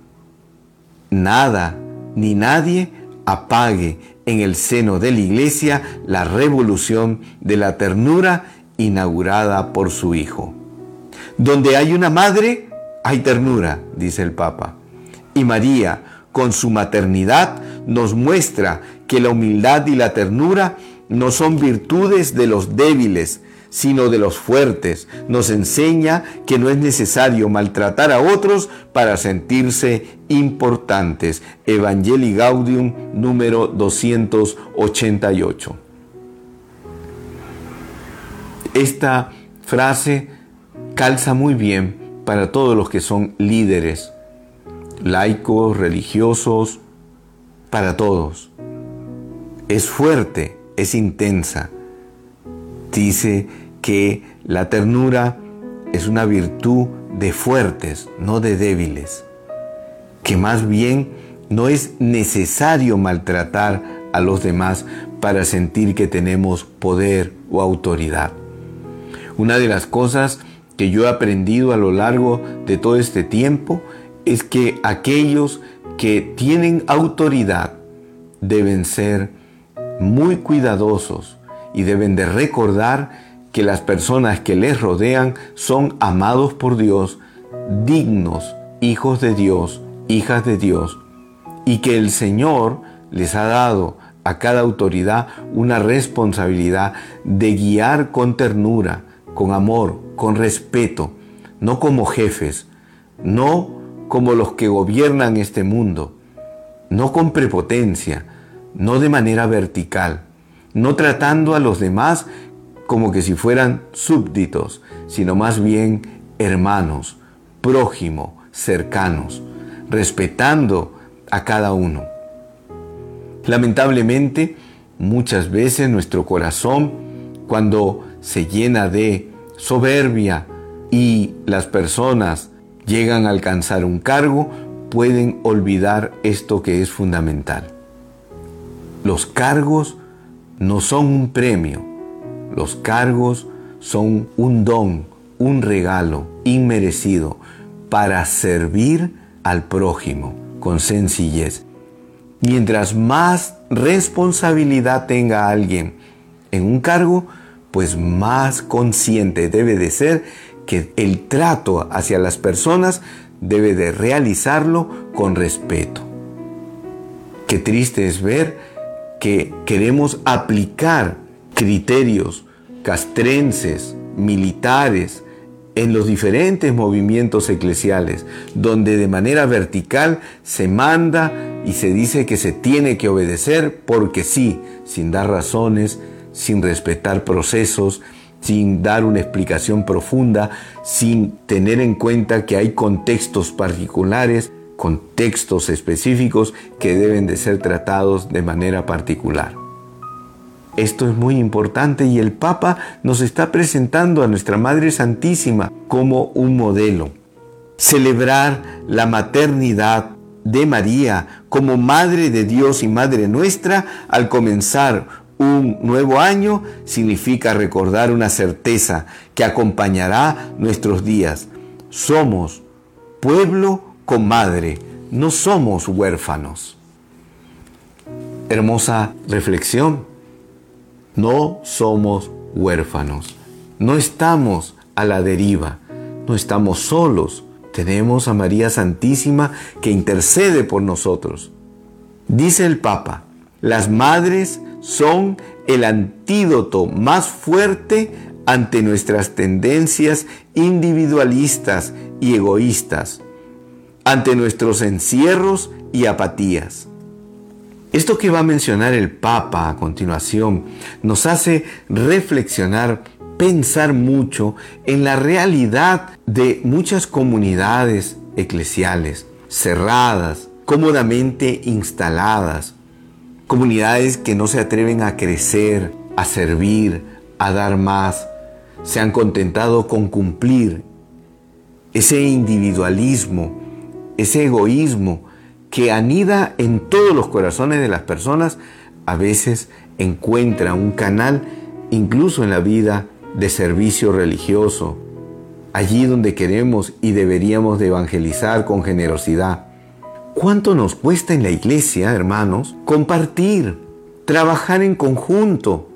nada 1.10 1.78
ni 2.16 2.36
nadie 2.36 2.90
apague 3.26 3.98
en 4.26 4.40
el 4.42 4.56
seno 4.56 5.00
de 5.00 5.12
la 5.12 5.20
iglesia 5.20 5.82
la 6.08 6.24
revolución 6.24 7.22
de 7.42 7.58
la 7.58 7.78
ternura 7.78 8.46
inaugurada 8.78 9.74
por 9.74 9.92
su 9.92 10.16
Hijo. 10.16 10.54
Donde 11.38 11.78
hay 11.78 11.94
una 11.94 12.10
madre, 12.10 12.70
hay 13.04 13.20
ternura, 13.20 13.80
dice 13.96 14.24
el 14.24 14.32
Papa. 14.32 14.76
Y 15.34 15.44
María, 15.44 16.02
con 16.32 16.54
su 16.54 16.70
maternidad, 16.70 17.62
nos 17.86 18.14
muestra 18.14 18.82
que 19.08 19.20
la 19.20 19.30
humildad 19.30 19.86
y 19.88 19.96
la 19.96 20.14
ternura 20.14 20.78
no 21.10 21.32
son 21.32 21.60
virtudes 21.60 22.36
de 22.36 22.48
los 22.48 22.76
débiles, 22.76 23.42
sino 23.70 24.10
de 24.10 24.18
los 24.18 24.38
fuertes. 24.38 25.08
Nos 25.28 25.50
enseña 25.50 26.24
que 26.46 26.58
no 26.58 26.70
es 26.70 26.78
necesario 26.78 27.50
maltratar 27.50 28.12
a 28.12 28.22
otros 28.22 28.70
para 28.94 29.18
sentirse 29.18 30.06
importantes. 30.30 31.42
Evangelii 31.66 32.36
Gaudium 32.36 32.94
número 33.14 33.68
288. 33.68 35.76
Esta 38.74 39.32
frase 39.62 40.30
calza 40.96 41.34
muy 41.34 41.54
bien 41.54 42.06
para 42.26 42.52
todos 42.52 42.76
los 42.76 42.90
que 42.90 43.02
son 43.02 43.36
líderes, 43.38 44.12
laicos, 45.02 45.78
religiosos, 45.78 46.80
para 47.70 47.98
todos. 47.98 48.52
Es 49.68 49.90
fuerte, 49.90 50.55
es 50.78 50.96
intensa. 50.96 51.70
Dice 52.92 53.48
que 53.82 54.24
la 54.44 54.70
ternura 54.70 55.38
es 55.94 56.08
una 56.08 56.26
virtud 56.26 56.88
de 57.18 57.32
fuertes, 57.32 58.10
no 58.20 58.40
de 58.40 58.58
débiles. 58.58 59.24
Que 60.24 60.38
más 60.38 60.68
bien 60.68 61.10
no 61.50 61.68
es 61.68 61.94
necesario 62.00 62.98
maltratar 62.98 63.84
a 64.14 64.22
los 64.22 64.44
demás 64.44 64.86
para 65.20 65.46
sentir 65.46 65.96
que 65.96 66.08
tenemos 66.08 66.64
poder 66.64 67.34
o 67.52 67.62
autoridad. 67.62 68.32
Una 69.38 69.58
de 69.58 69.68
las 69.68 69.86
cosas 69.86 70.40
que 70.78 70.90
yo 70.90 71.06
he 71.06 71.10
aprendido 71.10 71.74
a 71.74 71.78
lo 71.78 71.92
largo 71.92 72.42
de 72.66 72.78
todo 72.78 72.98
este 72.98 73.24
tiempo 73.24 73.82
es 74.26 74.44
que 74.44 74.80
aquellos 74.84 75.62
que 75.98 76.22
tienen 76.22 76.84
autoridad 76.88 77.74
deben 78.42 78.86
ser 78.86 79.30
muy 80.00 80.38
cuidadosos 80.38 81.38
y 81.74 81.84
deben 81.84 82.16
de 82.16 82.26
recordar 82.26 83.12
que 83.52 83.64
las 83.64 83.82
personas 83.82 84.42
que 84.42 84.56
les 84.56 84.82
rodean 84.82 85.36
son 85.54 85.96
amados 86.00 86.54
por 86.54 86.78
Dios, 86.78 87.20
dignos, 87.86 88.56
hijos 88.82 89.22
de 89.22 89.34
Dios, 89.34 89.82
hijas 90.08 90.46
de 90.46 90.58
Dios, 90.58 91.00
y 91.66 91.80
que 91.80 91.98
el 91.98 92.12
Señor 92.12 92.82
les 93.12 93.36
ha 93.36 93.46
dado 93.46 93.98
a 94.24 94.40
cada 94.40 94.62
autoridad 94.62 95.28
una 95.54 95.80
responsabilidad 95.80 96.94
de 97.24 97.56
guiar 97.56 98.12
con 98.12 98.36
ternura, 98.36 99.04
con 99.34 99.52
amor, 99.52 100.00
con 100.16 100.36
respeto, 100.36 101.12
no 101.60 101.80
como 101.80 102.06
jefes, 102.06 102.68
no 103.24 103.70
como 104.08 104.34
los 104.34 104.54
que 104.54 104.68
gobiernan 104.68 105.38
este 105.38 105.64
mundo, 105.64 106.16
no 106.90 107.12
con 107.12 107.32
prepotencia, 107.32 108.26
no 108.76 109.00
de 109.00 109.10
manera 109.10 109.48
vertical, 109.48 110.22
no 110.74 110.96
tratando 110.96 111.56
a 111.56 111.60
los 111.60 111.80
demás 111.80 112.26
como 112.88 113.12
que 113.12 113.22
si 113.22 113.34
fueran 113.34 113.82
súbditos, 113.94 114.82
sino 115.08 115.36
más 115.36 115.64
bien 115.64 116.02
hermanos, 116.38 117.18
prójimo, 117.62 118.38
cercanos, 118.52 119.42
respetando 119.90 120.94
a 121.32 121.44
cada 121.44 121.74
uno. 121.74 122.04
Lamentablemente, 123.46 124.58
muchas 125.00 125.50
veces 125.50 125.90
nuestro 125.90 126.26
corazón, 126.26 126.92
cuando 127.48 128.06
se 128.22 128.46
llena 128.46 128.90
de 128.90 129.30
soberbia 129.58 130.48
y 130.92 131.34
las 131.46 131.68
personas 131.68 132.50
llegan 132.86 133.26
a 133.26 133.30
alcanzar 133.30 133.86
un 133.86 134.00
cargo, 134.00 134.50
pueden 134.90 135.40
olvidar 135.44 136.14
esto 136.24 136.62
que 136.62 136.82
es 136.82 136.92
fundamental. 136.92 137.75
Los 139.06 139.28
cargos 139.28 139.98
no 140.58 140.82
son 140.82 141.06
un 141.06 141.30
premio, 141.30 141.86
los 142.56 142.76
cargos 142.76 143.46
son 143.80 144.28
un 144.36 144.66
don, 144.66 145.06
un 145.38 145.62
regalo 145.62 146.26
inmerecido 146.44 147.38
para 147.92 148.26
servir 148.26 149.14
al 149.44 149.66
prójimo 149.66 150.34
con 150.60 150.80
sencillez. 150.80 151.66
Mientras 152.42 152.96
más 152.96 153.54
responsabilidad 153.70 155.06
tenga 155.06 155.50
alguien 155.50 155.94
en 156.50 156.64
un 156.64 156.80
cargo, 156.80 157.28
pues 157.70 157.96
más 157.96 158.64
consciente 158.64 159.50
debe 159.50 159.78
de 159.78 159.92
ser 159.92 160.24
que 160.66 160.92
el 160.96 161.28
trato 161.28 161.88
hacia 161.92 162.18
las 162.18 162.40
personas 162.40 163.04
debe 163.40 163.76
de 163.76 163.92
realizarlo 163.92 164.90
con 165.14 165.36
respeto. 165.36 166.02
Qué 167.46 167.60
triste 167.60 168.08
es 168.08 168.24
ver 168.24 168.74
que 169.26 169.52
queremos 169.66 170.20
aplicar 170.24 171.18
criterios 171.56 172.46
castrenses, 172.84 173.96
militares, 174.16 175.24
en 175.74 175.94
los 175.94 176.06
diferentes 176.06 176.72
movimientos 176.72 177.50
eclesiales, 177.50 178.24
donde 178.54 178.98
de 178.98 179.08
manera 179.08 179.48
vertical 179.48 180.20
se 180.44 180.68
manda 180.68 181.34
y 181.66 181.74
se 181.74 181.92
dice 181.92 182.28
que 182.28 182.38
se 182.38 182.52
tiene 182.52 183.00
que 183.00 183.10
obedecer 183.10 183.80
porque 183.84 184.24
sí, 184.24 184.62
sin 184.84 185.10
dar 185.10 185.28
razones, 185.28 185.98
sin 186.32 186.62
respetar 186.62 187.24
procesos, 187.24 188.04
sin 188.42 188.84
dar 188.84 189.04
una 189.04 189.22
explicación 189.22 189.88
profunda, 189.88 190.52
sin 190.84 191.32
tener 191.48 191.80
en 191.80 191.96
cuenta 191.96 192.46
que 192.46 192.58
hay 192.58 192.74
contextos 192.74 193.52
particulares, 193.52 194.52
contextos 194.76 195.70
específicos 195.70 196.54
que 196.80 196.96
deben 196.96 197.28
de 197.28 197.38
ser 197.38 197.60
tratados 197.60 198.30
de 198.30 198.42
manera 198.42 198.86
particular. 198.86 199.54
Esto 200.78 201.10
es 201.10 201.16
muy 201.16 201.38
importante 201.38 202.06
y 202.06 202.20
el 202.20 202.34
Papa 202.34 202.78
nos 203.02 203.22
está 203.22 203.52
presentando 203.52 204.24
a 204.24 204.28
nuestra 204.28 204.58
Madre 204.58 204.92
Santísima 204.92 205.72
como 205.88 206.26
un 206.36 206.58
modelo. 206.58 207.12
Celebrar 207.78 208.62
la 208.88 209.06
maternidad 209.06 210.12
de 210.44 210.66
María 210.66 211.44
como 211.48 211.78
Madre 211.78 212.30
de 212.30 212.44
Dios 212.44 212.84
y 212.84 212.90
Madre 212.90 213.28
nuestra 213.30 213.86
al 214.10 214.28
comenzar 214.28 215.26
un 215.38 215.80
nuevo 215.82 216.20
año 216.20 216.64
significa 216.86 217.54
recordar 217.54 218.12
una 218.12 218.30
certeza 218.30 219.06
que 219.34 219.44
acompañará 219.44 220.52
nuestros 220.58 221.06
días. 221.06 221.48
Somos 221.90 222.64
pueblo 223.22 223.95
con 224.06 224.28
madre, 224.28 224.80
no 225.12 225.32
somos 225.32 225.88
huérfanos. 225.88 226.78
Hermosa 228.50 229.14
reflexión. 229.28 230.06
No 231.16 231.60
somos 231.64 232.30
huérfanos. 232.54 233.36
No 233.80 233.96
estamos 233.96 234.76
a 234.96 235.06
la 235.06 235.22
deriva. 235.22 235.80
No 236.28 236.36
estamos 236.36 236.80
solos. 236.80 237.44
Tenemos 237.74 238.28
a 238.28 238.34
María 238.34 238.70
Santísima 238.70 239.52
que 239.82 239.92
intercede 239.92 240.64
por 240.64 240.82
nosotros. 240.82 241.52
Dice 242.28 242.66
el 242.66 242.80
Papa, 242.80 243.24
las 243.62 243.90
madres 243.90 244.62
son 244.82 245.38
el 245.68 245.84
antídoto 245.84 246.86
más 246.86 247.28
fuerte 247.28 248.14
ante 248.46 248.84
nuestras 248.84 249.32
tendencias 249.32 250.28
individualistas 250.54 251.94
y 252.22 252.36
egoístas, 252.36 253.22
ante 254.06 254.36
nuestros 254.36 254.82
encierros 254.82 255.70
y 255.92 256.06
apatías. 256.06 256.88
Esto 257.92 258.18
que 258.18 258.30
va 258.30 258.40
a 258.40 258.44
mencionar 258.44 258.94
el 258.94 259.12
Papa 259.12 259.70
a 259.70 259.76
continuación 259.76 260.64
nos 261.04 261.26
hace 261.26 261.66
reflexionar, 261.90 263.04
pensar 263.38 263.92
mucho 263.92 264.56
en 264.86 265.04
la 265.04 265.18
realidad 265.18 266.12
de 266.26 266.62
muchas 266.64 267.08
comunidades 267.08 268.16
eclesiales 268.38 269.26
cerradas, 269.50 270.48
cómodamente 270.66 271.62
instaladas, 271.66 272.76
Comunidades 273.48 274.18
que 274.18 274.34
no 274.34 274.48
se 274.48 274.60
atreven 274.60 275.04
a 275.04 275.18
crecer, 275.18 275.94
a 276.16 276.26
servir, 276.26 277.04
a 277.38 277.52
dar 277.52 277.78
más, 277.78 278.28
se 278.82 279.00
han 279.00 279.12
contentado 279.12 279.88
con 279.88 280.08
cumplir. 280.08 280.82
Ese 281.94 282.24
individualismo, 282.24 283.62
ese 284.18 284.46
egoísmo 284.46 285.24
que 285.70 285.92
anida 285.92 286.56
en 286.58 286.80
todos 286.80 287.14
los 287.14 287.28
corazones 287.28 287.80
de 287.80 287.88
las 287.88 288.02
personas, 288.02 288.58
a 289.06 289.16
veces 289.16 289.70
encuentra 289.98 290.74
un 290.74 290.92
canal 290.92 291.44
incluso 291.92 292.44
en 292.44 292.50
la 292.50 292.60
vida 292.60 293.08
de 293.36 293.50
servicio 293.50 294.12
religioso, 294.12 294.98
allí 295.74 296.06
donde 296.06 296.36
queremos 296.36 296.94
y 297.02 297.12
deberíamos 297.12 297.80
de 297.80 297.88
evangelizar 297.88 298.66
con 298.66 298.84
generosidad. 298.84 299.66
¿Cuánto 300.34 300.76
nos 300.76 300.96
cuesta 300.96 301.34
en 301.34 301.44
la 301.44 301.50
iglesia, 301.50 302.14
hermanos, 302.14 302.76
compartir, 302.86 303.78
trabajar 304.26 304.82
en 304.82 304.96
conjunto? 304.96 305.88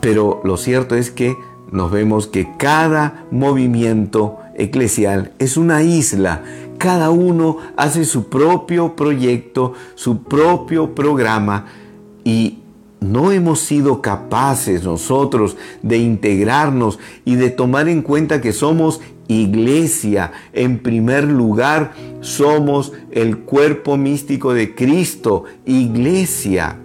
Pero 0.00 0.40
lo 0.44 0.56
cierto 0.56 0.96
es 0.96 1.10
que 1.10 1.36
nos 1.70 1.90
vemos 1.90 2.26
que 2.26 2.48
cada 2.56 3.26
movimiento 3.30 4.39
eclesial 4.60 5.32
es 5.38 5.56
una 5.56 5.82
isla. 5.82 6.42
Cada 6.78 7.10
uno 7.10 7.58
hace 7.76 8.04
su 8.04 8.28
propio 8.28 8.96
proyecto, 8.96 9.74
su 9.94 10.22
propio 10.22 10.94
programa 10.94 11.66
y 12.24 12.58
no 13.00 13.32
hemos 13.32 13.60
sido 13.60 14.02
capaces 14.02 14.84
nosotros 14.84 15.56
de 15.82 15.98
integrarnos 15.98 16.98
y 17.24 17.36
de 17.36 17.50
tomar 17.50 17.88
en 17.88 18.02
cuenta 18.02 18.40
que 18.40 18.52
somos 18.52 19.00
iglesia. 19.26 20.32
En 20.52 20.78
primer 20.78 21.24
lugar, 21.24 21.92
somos 22.20 22.92
el 23.10 23.38
cuerpo 23.38 23.96
místico 23.96 24.52
de 24.52 24.74
Cristo, 24.74 25.44
iglesia. 25.64 26.76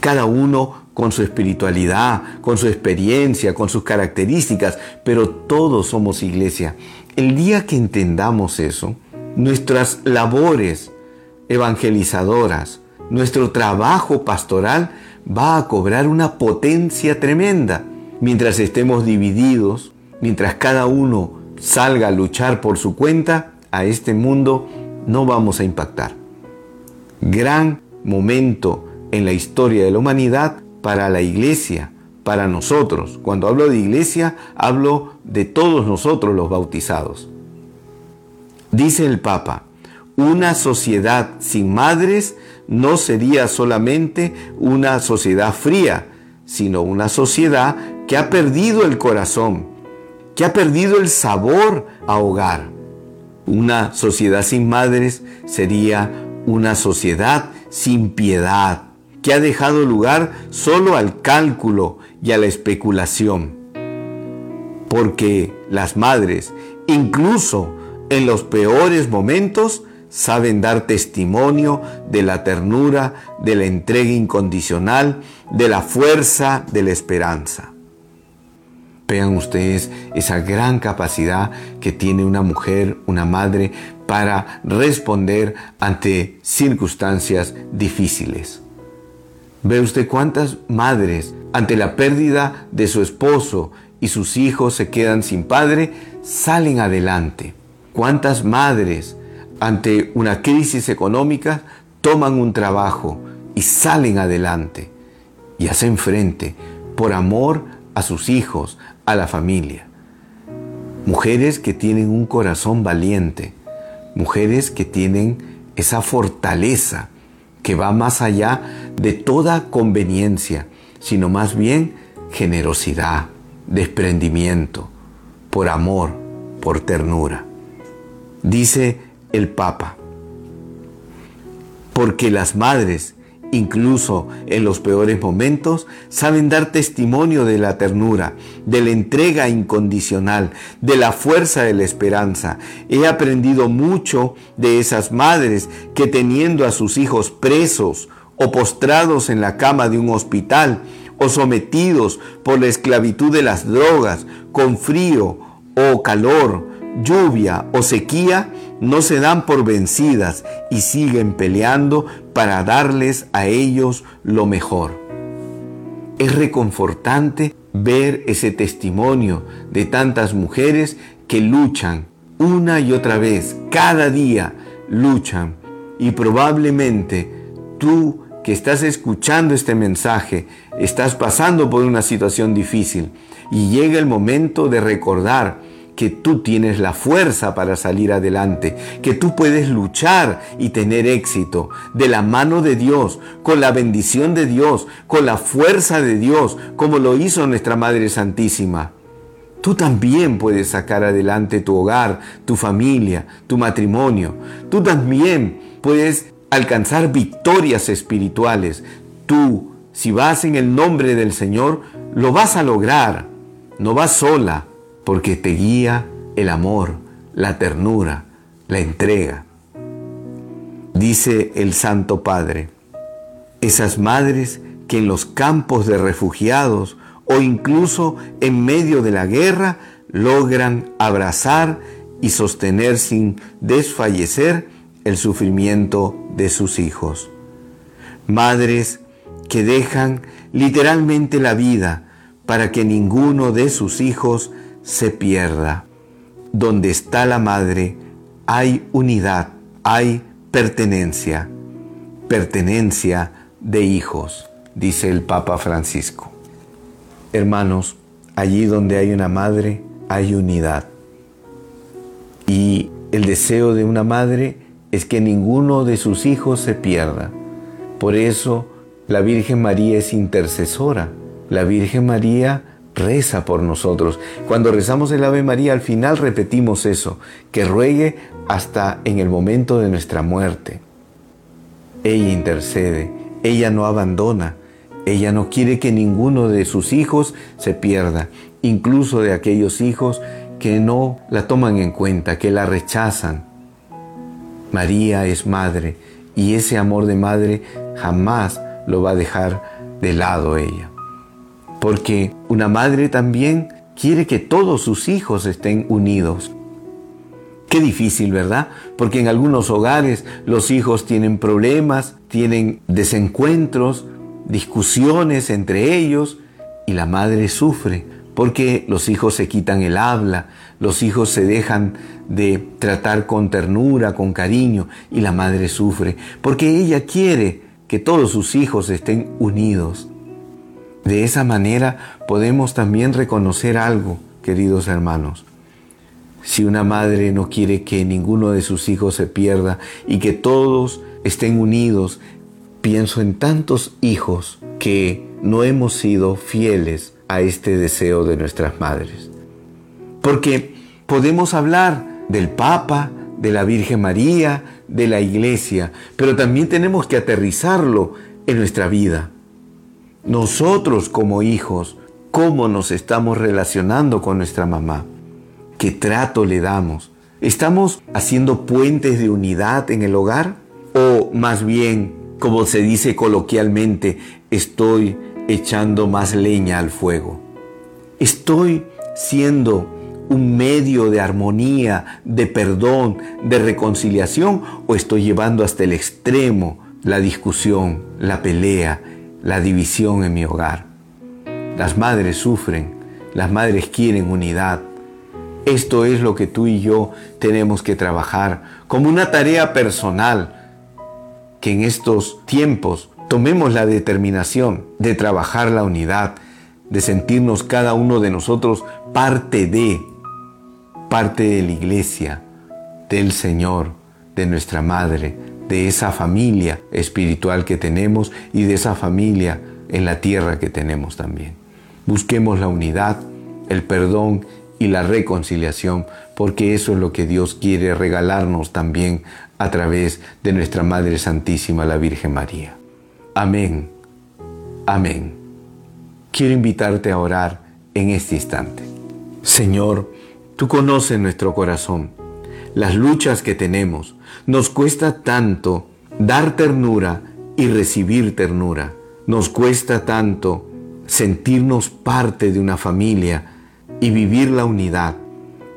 Cada 0.00 0.24
uno 0.24 0.81
con 0.94 1.12
su 1.12 1.22
espiritualidad, 1.22 2.40
con 2.40 2.58
su 2.58 2.66
experiencia, 2.66 3.54
con 3.54 3.68
sus 3.68 3.82
características, 3.82 4.78
pero 5.04 5.28
todos 5.28 5.88
somos 5.88 6.22
iglesia. 6.22 6.76
El 7.16 7.36
día 7.36 7.66
que 7.66 7.76
entendamos 7.76 8.60
eso, 8.60 8.96
nuestras 9.36 10.00
labores 10.04 10.90
evangelizadoras, 11.48 12.80
nuestro 13.10 13.50
trabajo 13.50 14.24
pastoral 14.24 14.90
va 15.26 15.56
a 15.56 15.68
cobrar 15.68 16.08
una 16.08 16.38
potencia 16.38 17.20
tremenda. 17.20 17.84
Mientras 18.20 18.58
estemos 18.58 19.04
divididos, 19.04 19.92
mientras 20.20 20.54
cada 20.54 20.86
uno 20.86 21.32
salga 21.58 22.08
a 22.08 22.12
luchar 22.12 22.60
por 22.60 22.78
su 22.78 22.96
cuenta, 22.96 23.52
a 23.70 23.84
este 23.84 24.14
mundo 24.14 24.68
no 25.06 25.26
vamos 25.26 25.60
a 25.60 25.64
impactar. 25.64 26.14
Gran 27.20 27.80
momento 28.04 28.88
en 29.10 29.24
la 29.24 29.32
historia 29.32 29.84
de 29.84 29.90
la 29.90 29.98
humanidad 29.98 30.61
para 30.82 31.08
la 31.08 31.22
iglesia, 31.22 31.92
para 32.24 32.48
nosotros. 32.48 33.18
Cuando 33.22 33.48
hablo 33.48 33.68
de 33.68 33.78
iglesia, 33.78 34.36
hablo 34.54 35.14
de 35.24 35.44
todos 35.44 35.86
nosotros 35.86 36.34
los 36.34 36.50
bautizados. 36.50 37.28
Dice 38.70 39.06
el 39.06 39.20
Papa, 39.20 39.64
una 40.16 40.54
sociedad 40.54 41.30
sin 41.38 41.72
madres 41.72 42.36
no 42.68 42.96
sería 42.96 43.48
solamente 43.48 44.34
una 44.58 45.00
sociedad 45.00 45.52
fría, 45.52 46.06
sino 46.44 46.82
una 46.82 47.08
sociedad 47.08 47.76
que 48.06 48.16
ha 48.16 48.30
perdido 48.30 48.84
el 48.84 48.98
corazón, 48.98 49.66
que 50.36 50.44
ha 50.44 50.52
perdido 50.52 50.98
el 50.98 51.08
sabor 51.08 51.86
a 52.06 52.18
hogar. 52.18 52.68
Una 53.46 53.92
sociedad 53.94 54.42
sin 54.42 54.68
madres 54.68 55.22
sería 55.46 56.10
una 56.46 56.74
sociedad 56.74 57.50
sin 57.70 58.10
piedad, 58.10 58.91
que 59.22 59.32
ha 59.32 59.40
dejado 59.40 59.84
lugar 59.84 60.32
solo 60.50 60.96
al 60.96 61.22
cálculo 61.22 61.98
y 62.22 62.32
a 62.32 62.38
la 62.38 62.46
especulación. 62.46 63.56
Porque 64.88 65.54
las 65.70 65.96
madres, 65.96 66.52
incluso 66.86 67.72
en 68.10 68.26
los 68.26 68.42
peores 68.42 69.08
momentos, 69.08 69.84
saben 70.10 70.60
dar 70.60 70.86
testimonio 70.86 71.80
de 72.10 72.22
la 72.22 72.44
ternura, 72.44 73.14
de 73.42 73.54
la 73.54 73.64
entrega 73.64 74.10
incondicional, 74.10 75.22
de 75.50 75.68
la 75.68 75.80
fuerza, 75.80 76.66
de 76.70 76.82
la 76.82 76.90
esperanza. 76.90 77.72
Vean 79.08 79.36
ustedes 79.36 79.90
esa 80.14 80.40
gran 80.40 80.78
capacidad 80.78 81.50
que 81.80 81.92
tiene 81.92 82.24
una 82.24 82.42
mujer, 82.42 82.98
una 83.06 83.24
madre, 83.24 83.72
para 84.06 84.60
responder 84.64 85.54
ante 85.80 86.38
circunstancias 86.42 87.54
difíciles. 87.72 88.62
¿Ve 89.62 89.80
usted 89.80 90.08
cuántas 90.08 90.58
madres 90.68 91.34
ante 91.52 91.76
la 91.76 91.96
pérdida 91.96 92.66
de 92.72 92.88
su 92.88 93.02
esposo 93.02 93.70
y 94.00 94.08
sus 94.08 94.36
hijos 94.36 94.74
se 94.74 94.90
quedan 94.90 95.22
sin 95.22 95.44
padre, 95.44 95.92
salen 96.22 96.80
adelante? 96.80 97.54
¿Cuántas 97.92 98.44
madres 98.44 99.16
ante 99.60 100.10
una 100.14 100.42
crisis 100.42 100.88
económica 100.88 101.62
toman 102.00 102.34
un 102.34 102.52
trabajo 102.52 103.20
y 103.54 103.62
salen 103.62 104.18
adelante 104.18 104.90
y 105.58 105.68
hacen 105.68 105.96
frente 105.98 106.56
por 106.96 107.12
amor 107.12 107.64
a 107.94 108.02
sus 108.02 108.28
hijos, 108.28 108.78
a 109.06 109.14
la 109.14 109.28
familia. 109.28 109.86
Mujeres 111.06 111.58
que 111.58 111.74
tienen 111.74 112.10
un 112.10 112.26
corazón 112.26 112.82
valiente, 112.82 113.52
mujeres 114.14 114.70
que 114.70 114.84
tienen 114.84 115.38
esa 115.76 116.02
fortaleza 116.02 117.08
que 117.62 117.74
va 117.74 117.92
más 117.92 118.22
allá 118.22 118.62
de 119.00 119.12
toda 119.12 119.70
conveniencia, 119.70 120.66
sino 121.00 121.28
más 121.28 121.56
bien 121.56 121.94
generosidad, 122.30 123.26
desprendimiento, 123.66 124.88
por 125.50 125.68
amor, 125.68 126.12
por 126.60 126.80
ternura. 126.80 127.44
Dice 128.42 128.98
el 129.32 129.48
Papa, 129.48 129.96
porque 131.92 132.30
las 132.30 132.56
madres 132.56 133.14
incluso 133.52 134.28
en 134.46 134.64
los 134.64 134.80
peores 134.80 135.20
momentos, 135.20 135.86
saben 136.08 136.48
dar 136.48 136.72
testimonio 136.72 137.44
de 137.44 137.58
la 137.58 137.78
ternura, 137.78 138.34
de 138.66 138.80
la 138.80 138.90
entrega 138.90 139.48
incondicional, 139.48 140.50
de 140.80 140.96
la 140.96 141.12
fuerza 141.12 141.62
de 141.62 141.74
la 141.74 141.84
esperanza. 141.84 142.58
He 142.88 143.06
aprendido 143.06 143.68
mucho 143.68 144.34
de 144.56 144.80
esas 144.80 145.12
madres 145.12 145.68
que 145.94 146.06
teniendo 146.06 146.66
a 146.66 146.72
sus 146.72 146.96
hijos 146.96 147.30
presos 147.30 148.08
o 148.36 148.50
postrados 148.50 149.28
en 149.28 149.42
la 149.42 149.58
cama 149.58 149.88
de 149.88 149.98
un 149.98 150.08
hospital, 150.08 150.82
o 151.18 151.28
sometidos 151.28 152.18
por 152.42 152.58
la 152.58 152.66
esclavitud 152.66 153.30
de 153.30 153.42
las 153.42 153.68
drogas, 153.68 154.26
con 154.50 154.76
frío 154.76 155.38
o 155.76 156.02
calor, 156.02 156.66
lluvia 157.02 157.66
o 157.72 157.82
sequía, 157.82 158.52
no 158.82 159.00
se 159.00 159.20
dan 159.20 159.46
por 159.46 159.64
vencidas 159.64 160.44
y 160.68 160.80
siguen 160.80 161.34
peleando 161.34 162.04
para 162.32 162.64
darles 162.64 163.28
a 163.32 163.46
ellos 163.46 164.02
lo 164.24 164.44
mejor. 164.44 165.00
Es 166.18 166.34
reconfortante 166.34 167.54
ver 167.72 168.24
ese 168.26 168.50
testimonio 168.50 169.44
de 169.70 169.84
tantas 169.84 170.34
mujeres 170.34 170.96
que 171.28 171.40
luchan 171.40 172.06
una 172.38 172.80
y 172.80 172.92
otra 172.92 173.18
vez, 173.18 173.56
cada 173.70 174.10
día 174.10 174.52
luchan 174.88 175.54
y 176.00 176.10
probablemente 176.10 177.30
tú 177.78 178.24
que 178.42 178.52
estás 178.52 178.82
escuchando 178.82 179.54
este 179.54 179.76
mensaje, 179.76 180.48
estás 180.76 181.14
pasando 181.14 181.70
por 181.70 181.84
una 181.84 182.02
situación 182.02 182.52
difícil 182.52 183.12
y 183.52 183.70
llega 183.70 184.00
el 184.00 184.06
momento 184.06 184.66
de 184.68 184.80
recordar 184.80 185.60
que 185.96 186.10
tú 186.10 186.40
tienes 186.40 186.78
la 186.78 186.92
fuerza 186.92 187.54
para 187.54 187.76
salir 187.76 188.12
adelante, 188.12 188.76
que 189.02 189.14
tú 189.14 189.36
puedes 189.36 189.68
luchar 189.68 190.40
y 190.58 190.70
tener 190.70 191.06
éxito 191.06 191.68
de 191.94 192.08
la 192.08 192.22
mano 192.22 192.62
de 192.62 192.76
Dios, 192.76 193.18
con 193.42 193.60
la 193.60 193.72
bendición 193.72 194.34
de 194.34 194.46
Dios, 194.46 194.86
con 195.06 195.26
la 195.26 195.36
fuerza 195.36 196.00
de 196.00 196.18
Dios, 196.18 196.56
como 196.76 196.98
lo 196.98 197.16
hizo 197.16 197.46
nuestra 197.46 197.76
Madre 197.76 198.08
Santísima. 198.08 198.92
Tú 199.60 199.74
también 199.74 200.38
puedes 200.38 200.68
sacar 200.68 201.04
adelante 201.04 201.60
tu 201.60 201.76
hogar, 201.76 202.20
tu 202.44 202.56
familia, 202.56 203.26
tu 203.46 203.56
matrimonio. 203.56 204.34
Tú 204.70 204.82
también 204.82 205.60
puedes 205.80 206.32
alcanzar 206.50 207.12
victorias 207.12 207.88
espirituales. 207.88 208.82
Tú, 209.26 209.70
si 209.92 210.10
vas 210.10 210.44
en 210.44 210.56
el 210.56 210.74
nombre 210.74 211.14
del 211.14 211.32
Señor, 211.32 211.82
lo 212.14 212.32
vas 212.32 212.56
a 212.56 212.64
lograr. 212.64 213.26
No 213.78 213.94
vas 213.94 214.14
sola 214.14 214.66
porque 215.04 215.36
te 215.36 215.50
guía 215.50 216.06
el 216.36 216.48
amor, 216.48 216.94
la 217.34 217.58
ternura, 217.58 218.24
la 218.68 218.78
entrega. 218.78 219.44
Dice 220.94 221.52
el 221.54 221.72
Santo 221.72 222.22
Padre, 222.22 222.68
esas 223.60 223.98
madres 223.98 224.60
que 224.88 224.98
en 224.98 225.08
los 225.08 225.24
campos 225.24 225.86
de 225.86 225.98
refugiados 225.98 226.96
o 227.24 227.40
incluso 227.40 228.16
en 228.40 228.64
medio 228.64 229.02
de 229.02 229.10
la 229.10 229.26
guerra 229.26 229.78
logran 230.08 230.90
abrazar 230.98 231.80
y 232.20 232.30
sostener 232.30 232.98
sin 232.98 233.40
desfallecer 233.60 234.68
el 235.04 235.16
sufrimiento 235.16 236.14
de 236.36 236.48
sus 236.48 236.78
hijos. 236.78 237.30
Madres 238.26 239.00
que 239.48 239.64
dejan 239.64 240.22
literalmente 240.52 241.40
la 241.40 241.54
vida 241.54 242.04
para 242.46 242.70
que 242.70 242.84
ninguno 242.84 243.52
de 243.52 243.70
sus 243.70 244.00
hijos 244.00 244.52
se 244.82 245.10
pierda. 245.10 245.84
Donde 246.52 246.90
está 246.90 247.24
la 247.26 247.38
madre 247.38 247.96
hay 248.46 248.86
unidad, 248.92 249.48
hay 249.82 250.22
pertenencia, 250.50 251.48
pertenencia 252.28 253.32
de 253.60 253.82
hijos, 253.82 254.50
dice 254.74 255.08
el 255.08 255.22
Papa 255.22 255.56
Francisco. 255.58 256.30
Hermanos, 257.32 257.96
allí 258.36 258.66
donde 258.66 258.98
hay 258.98 259.12
una 259.12 259.28
madre 259.28 259.82
hay 260.08 260.34
unidad. 260.34 260.84
Y 262.46 262.90
el 263.12 263.24
deseo 263.24 263.74
de 263.74 263.84
una 263.84 264.04
madre 264.04 264.58
es 264.90 265.06
que 265.06 265.20
ninguno 265.20 265.84
de 265.84 265.96
sus 265.96 266.26
hijos 266.26 266.60
se 266.60 266.74
pierda. 266.74 267.30
Por 267.98 268.14
eso 268.14 268.66
la 269.08 269.20
Virgen 269.20 269.62
María 269.62 269.98
es 269.98 270.12
intercesora. 270.12 271.10
La 271.48 271.64
Virgen 271.64 272.04
María 272.06 272.71
reza 272.94 273.44
por 273.44 273.62
nosotros. 273.62 274.18
Cuando 274.46 274.72
rezamos 274.72 275.10
el 275.12 275.24
Ave 275.24 275.42
María, 275.42 275.72
al 275.72 275.80
final 275.80 276.18
repetimos 276.18 276.86
eso, 276.86 277.18
que 277.50 277.64
ruegue 277.64 278.16
hasta 278.48 279.00
en 279.04 279.18
el 279.18 279.28
momento 279.28 279.78
de 279.78 279.88
nuestra 279.88 280.22
muerte. 280.22 280.80
Ella 282.04 282.28
intercede, 282.28 283.10
ella 283.42 283.70
no 283.70 283.86
abandona, 283.86 284.56
ella 285.06 285.32
no 285.32 285.50
quiere 285.50 285.78
que 285.78 285.92
ninguno 285.92 286.48
de 286.48 286.64
sus 286.64 286.92
hijos 286.92 287.34
se 287.58 287.74
pierda, 287.74 288.28
incluso 288.62 289.20
de 289.20 289.32
aquellos 289.32 289.80
hijos 289.80 290.20
que 290.58 290.78
no 290.78 291.18
la 291.30 291.48
toman 291.48 291.78
en 291.78 291.92
cuenta, 291.92 292.38
que 292.38 292.50
la 292.50 292.66
rechazan. 292.66 293.44
María 294.70 295.26
es 295.26 295.46
madre 295.46 295.96
y 296.34 296.54
ese 296.54 296.78
amor 296.78 297.06
de 297.06 297.14
madre 297.14 297.62
jamás 297.96 298.60
lo 298.86 299.02
va 299.02 299.10
a 299.10 299.14
dejar 299.14 299.62
de 300.00 300.14
lado 300.14 300.56
ella 300.56 300.91
porque 301.82 302.30
una 302.48 302.68
madre 302.68 303.08
también 303.08 303.66
quiere 304.00 304.24
que 304.28 304.38
todos 304.38 304.82
sus 304.82 305.08
hijos 305.08 305.46
estén 305.46 305.84
unidos. 305.88 306.52
Qué 307.68 307.80
difícil, 307.80 308.30
¿verdad? 308.30 308.68
Porque 308.96 309.18
en 309.18 309.26
algunos 309.26 309.68
hogares 309.68 310.24
los 310.46 310.70
hijos 310.70 311.06
tienen 311.06 311.38
problemas, 311.38 312.14
tienen 312.28 312.82
desencuentros, 312.86 314.06
discusiones 314.46 315.50
entre 315.50 315.96
ellos 315.96 316.38
y 316.86 316.92
la 316.92 317.06
madre 317.06 317.48
sufre 317.48 318.06
porque 318.34 318.84
los 318.86 319.08
hijos 319.08 319.34
se 319.34 319.48
quitan 319.48 319.82
el 319.82 319.96
habla, 319.96 320.50
los 320.78 321.02
hijos 321.02 321.30
se 321.30 321.44
dejan 321.44 321.94
de 322.28 322.64
tratar 322.78 323.26
con 323.26 323.50
ternura, 323.50 324.14
con 324.14 324.32
cariño 324.32 324.86
y 325.10 325.20
la 325.20 325.32
madre 325.32 325.68
sufre 325.68 326.16
porque 326.42 326.78
ella 326.78 327.06
quiere 327.06 327.62
que 327.88 327.98
todos 327.98 328.30
sus 328.30 328.54
hijos 328.54 328.88
estén 328.88 329.32
unidos. 329.40 330.11
De 331.04 331.24
esa 331.24 331.44
manera 331.44 332.18
podemos 332.28 332.74
también 332.74 333.12
reconocer 333.12 333.76
algo, 333.76 334.18
queridos 334.42 334.88
hermanos. 334.88 335.44
Si 336.42 336.64
una 336.64 336.84
madre 336.84 337.32
no 337.32 337.48
quiere 337.48 337.82
que 337.82 338.04
ninguno 338.04 338.50
de 338.50 338.62
sus 338.62 338.88
hijos 338.88 339.14
se 339.14 339.26
pierda 339.26 339.78
y 340.06 340.18
que 340.18 340.32
todos 340.32 341.00
estén 341.24 341.58
unidos, 341.58 342.20
pienso 342.80 343.20
en 343.20 343.34
tantos 343.34 343.94
hijos 344.00 344.58
que 344.78 345.24
no 345.40 345.64
hemos 345.64 345.94
sido 345.94 346.36
fieles 346.36 347.14
a 347.28 347.40
este 347.40 347.76
deseo 347.76 348.24
de 348.24 348.36
nuestras 348.36 348.80
madres. 348.80 349.30
Porque 350.20 350.74
podemos 351.06 351.54
hablar 351.54 352.06
del 352.28 352.48
Papa, 352.48 353.10
de 353.38 353.50
la 353.52 353.64
Virgen 353.64 354.00
María, 354.00 354.62
de 354.88 355.08
la 355.08 355.20
Iglesia, 355.20 355.92
pero 356.16 356.36
también 356.36 356.68
tenemos 356.68 357.06
que 357.06 357.16
aterrizarlo 357.16 358.14
en 358.46 358.58
nuestra 358.58 358.88
vida. 358.88 359.31
Nosotros 360.24 361.08
como 361.08 361.42
hijos, 361.42 361.96
¿cómo 362.30 362.68
nos 362.68 362.92
estamos 362.92 363.38
relacionando 363.38 364.22
con 364.22 364.36
nuestra 364.36 364.66
mamá? 364.66 365.04
¿Qué 365.78 365.90
trato 365.90 366.44
le 366.44 366.60
damos? 366.60 367.10
¿Estamos 367.40 368.02
haciendo 368.14 368.64
puentes 368.64 369.18
de 369.18 369.30
unidad 369.30 369.90
en 369.90 370.02
el 370.02 370.14
hogar? 370.14 370.54
¿O 370.94 371.32
más 371.34 371.66
bien, 371.66 372.14
como 372.38 372.66
se 372.66 372.82
dice 372.82 373.16
coloquialmente, 373.16 374.20
estoy 374.52 375.16
echando 375.48 376.06
más 376.06 376.36
leña 376.36 376.78
al 376.78 376.90
fuego? 376.90 377.40
¿Estoy 378.20 378.84
siendo 379.16 379.90
un 380.28 380.56
medio 380.56 381.10
de 381.10 381.20
armonía, 381.20 382.20
de 382.24 382.46
perdón, 382.46 383.18
de 383.42 383.58
reconciliación 383.58 384.62
o 384.86 384.94
estoy 384.94 385.24
llevando 385.24 385.64
hasta 385.64 385.82
el 385.82 385.92
extremo 385.92 386.78
la 387.02 387.18
discusión, 387.18 388.02
la 388.20 388.42
pelea, 388.42 389.00
la 389.42 389.60
división 389.60 390.24
en 390.24 390.34
mi 390.34 390.44
hogar. 390.44 390.84
Las 391.76 391.98
madres 391.98 392.36
sufren, 392.36 392.94
las 393.34 393.50
madres 393.50 393.86
quieren 393.86 394.30
unidad. 394.30 394.80
Esto 395.64 396.04
es 396.04 396.20
lo 396.20 396.34
que 396.34 396.46
tú 396.46 396.66
y 396.66 396.80
yo 396.80 397.12
tenemos 397.38 397.82
que 397.82 397.96
trabajar 397.96 398.62
como 398.88 399.08
una 399.08 399.30
tarea 399.30 399.72
personal, 399.72 400.54
que 401.60 401.72
en 401.72 401.82
estos 401.82 402.44
tiempos 402.46 403.10
tomemos 403.28 403.72
la 403.72 403.86
determinación 403.86 404.84
de 404.98 405.14
trabajar 405.14 405.70
la 405.70 405.84
unidad, 405.84 406.34
de 406.90 407.00
sentirnos 407.00 407.62
cada 407.62 407.94
uno 407.94 408.20
de 408.20 408.30
nosotros 408.30 408.84
parte 409.12 409.66
de, 409.66 410.00
parte 411.08 411.44
de 411.44 411.62
la 411.62 411.72
iglesia, 411.72 412.42
del 413.08 413.32
Señor, 413.32 413.92
de 414.34 414.46
nuestra 414.46 414.82
Madre, 414.82 415.36
de 415.68 415.88
esa 415.88 416.12
familia 416.12 416.80
espiritual 416.90 417.64
que 417.64 417.76
tenemos 417.76 418.32
y 418.52 418.64
de 418.64 418.74
esa 418.74 418.94
familia 418.94 419.60
en 419.88 420.04
la 420.04 420.20
tierra 420.20 420.58
que 420.58 420.70
tenemos 420.70 421.16
también. 421.16 421.54
Busquemos 422.06 422.58
la 422.58 422.68
unidad, 422.68 423.18
el 423.68 423.82
perdón 423.82 424.46
y 424.78 424.88
la 424.88 425.02
reconciliación, 425.02 426.06
porque 426.36 426.74
eso 426.74 426.92
es 426.92 426.98
lo 426.98 427.12
que 427.12 427.26
Dios 427.26 427.54
quiere 427.54 427.94
regalarnos 427.94 428.72
también 428.72 429.22
a 429.58 429.70
través 429.70 430.20
de 430.42 430.52
nuestra 430.52 430.82
Madre 430.82 431.18
Santísima, 431.18 431.84
la 431.84 431.96
Virgen 431.96 432.34
María. 432.34 432.74
Amén. 433.34 433.90
Amén. 434.86 435.34
Quiero 436.32 436.52
invitarte 436.52 437.12
a 437.12 437.18
orar 437.18 437.60
en 437.94 438.10
este 438.10 438.34
instante. 438.34 438.82
Señor, 439.42 440.12
tú 440.56 440.66
conoces 440.66 441.18
nuestro 441.20 441.54
corazón, 441.54 442.10
las 442.74 442.94
luchas 442.94 443.42
que 443.42 443.54
tenemos. 443.54 444.16
Nos 444.46 444.70
cuesta 444.70 445.22
tanto 445.22 445.86
dar 446.18 446.56
ternura 446.56 447.22
y 447.56 447.68
recibir 447.68 448.34
ternura. 448.36 448.94
Nos 449.26 449.48
cuesta 449.48 450.04
tanto 450.04 450.68
sentirnos 451.06 451.90
parte 451.90 452.52
de 452.52 452.60
una 452.60 452.76
familia 452.76 453.52
y 454.00 454.10
vivir 454.10 454.50
la 454.50 454.64
unidad. 454.64 455.16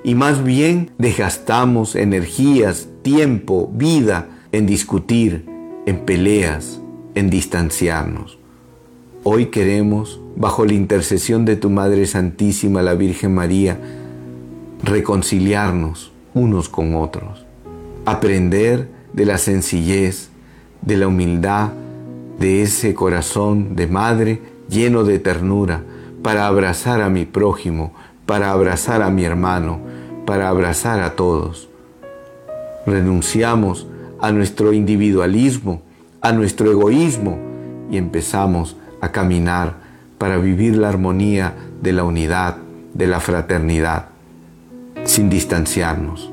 Y 0.03 0.16
más 0.16 0.43
bien 0.43 0.91
desgastamos 0.97 1.95
energías, 1.95 2.88
tiempo, 3.01 3.70
vida 3.74 4.30
en 4.51 4.66
discutir, 4.66 5.45
en 5.86 5.99
peleas, 6.06 6.80
en 7.16 7.30
distanciarnos. 7.30 8.38
Hoy 9.24 9.47
queremos, 9.47 10.22
bajo 10.36 10.66
la 10.66 10.74
intercesión 10.74 11.45
de 11.45 11.56
tu 11.56 11.70
Madre 11.70 12.06
Santísima, 12.06 12.82
la 12.82 12.93
Virgen 12.93 13.34
María, 13.34 13.80
reconciliarnos 14.84 16.12
unos 16.34 16.70
con 16.70 16.95
otros, 16.95 17.45
aprender 18.06 18.88
de 19.14 19.26
la 19.26 19.38
sencillez, 19.38 20.30
de 20.82 20.97
la 20.97 21.08
humildad, 21.08 21.70
de 22.39 22.62
ese 22.62 22.93
corazón 22.93 23.76
de 23.76 23.88
madre 23.88 24.41
lleno 24.70 25.03
de 25.03 25.20
ternura, 25.20 25.84
para 26.22 26.47
abrazar 26.47 27.01
a 27.01 27.10
mi 27.10 27.26
prójimo, 27.26 27.93
para 28.26 28.51
abrazar 28.51 29.01
a 29.01 29.10
mi 29.10 29.24
hermano, 29.24 29.80
para 30.26 30.49
abrazar 30.49 30.99
a 31.01 31.16
todos. 31.16 31.70
Renunciamos 32.86 33.88
a 34.20 34.32
nuestro 34.32 34.74
individualismo, 34.74 35.82
a 36.22 36.32
nuestro 36.32 36.72
egoísmo 36.72 37.38
y 37.91 37.97
empezamos 37.97 38.76
a 39.01 39.12
caminar 39.12 39.76
para 40.18 40.38
vivir 40.38 40.78
la 40.78 40.89
armonía 40.89 41.53
de 41.82 41.93
la 41.93 42.03
unidad, 42.03 42.58
de 42.93 43.08
la 43.08 43.20
fraternidad, 43.20 44.08
sin 45.03 45.30
distanciarnos, 45.30 46.32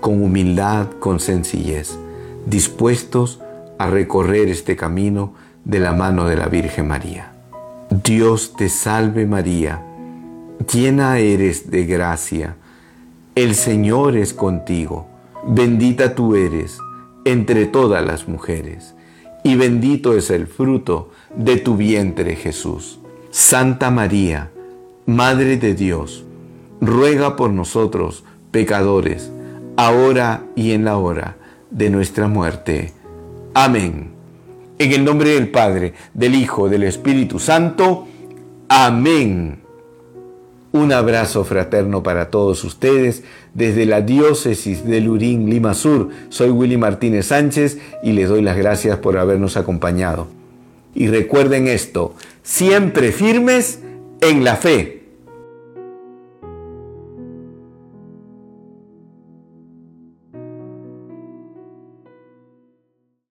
con 0.00 0.22
humildad, 0.22 0.88
con 0.98 1.20
sencillez, 1.20 1.98
dispuestos 2.46 3.40
a 3.78 3.88
recorrer 3.88 4.48
este 4.48 4.76
camino 4.76 5.34
de 5.64 5.80
la 5.80 5.92
mano 5.92 6.26
de 6.26 6.36
la 6.36 6.46
Virgen 6.46 6.88
María. 6.88 7.32
Dios 7.90 8.54
te 8.56 8.68
salve 8.68 9.26
María, 9.26 9.82
llena 10.72 11.18
eres 11.18 11.70
de 11.70 11.86
gracia, 11.86 12.56
el 13.34 13.54
Señor 13.54 14.16
es 14.16 14.34
contigo, 14.34 15.06
bendita 15.46 16.14
tú 16.14 16.34
eres 16.34 16.78
entre 17.24 17.66
todas 17.66 18.04
las 18.04 18.28
mujeres, 18.28 18.94
y 19.44 19.56
bendito 19.56 20.16
es 20.16 20.30
el 20.30 20.46
fruto 20.46 21.10
de 21.34 21.56
tu 21.56 21.76
vientre 21.76 22.36
Jesús. 22.36 22.98
Santa 23.30 23.90
María, 23.90 24.50
Madre 25.06 25.56
de 25.56 25.74
Dios, 25.74 26.24
ruega 26.80 27.36
por 27.36 27.50
nosotros, 27.50 28.24
pecadores, 28.50 29.30
ahora 29.86 30.44
y 30.54 30.72
en 30.72 30.84
la 30.84 30.98
hora 30.98 31.36
de 31.70 31.88
nuestra 31.88 32.28
muerte. 32.28 32.92
Amén. 33.54 34.10
En 34.78 34.92
el 34.92 35.04
nombre 35.04 35.30
del 35.30 35.48
Padre, 35.48 35.94
del 36.12 36.34
Hijo, 36.34 36.68
del 36.68 36.82
Espíritu 36.82 37.38
Santo. 37.38 38.06
Amén. 38.68 39.60
Un 40.72 40.92
abrazo 40.92 41.44
fraterno 41.44 42.02
para 42.02 42.28
todos 42.28 42.62
ustedes 42.62 43.24
desde 43.54 43.86
la 43.86 44.02
diócesis 44.02 44.84
de 44.84 45.00
Lurín, 45.00 45.48
Lima 45.48 45.72
Sur. 45.72 46.10
Soy 46.28 46.50
Willy 46.50 46.76
Martínez 46.76 47.26
Sánchez 47.26 47.78
y 48.02 48.12
les 48.12 48.28
doy 48.28 48.42
las 48.42 48.58
gracias 48.58 48.98
por 48.98 49.16
habernos 49.16 49.56
acompañado. 49.56 50.28
Y 50.94 51.08
recuerden 51.08 51.68
esto, 51.68 52.14
siempre 52.42 53.12
firmes 53.12 53.80
en 54.20 54.44
la 54.44 54.56
fe. 54.56 54.99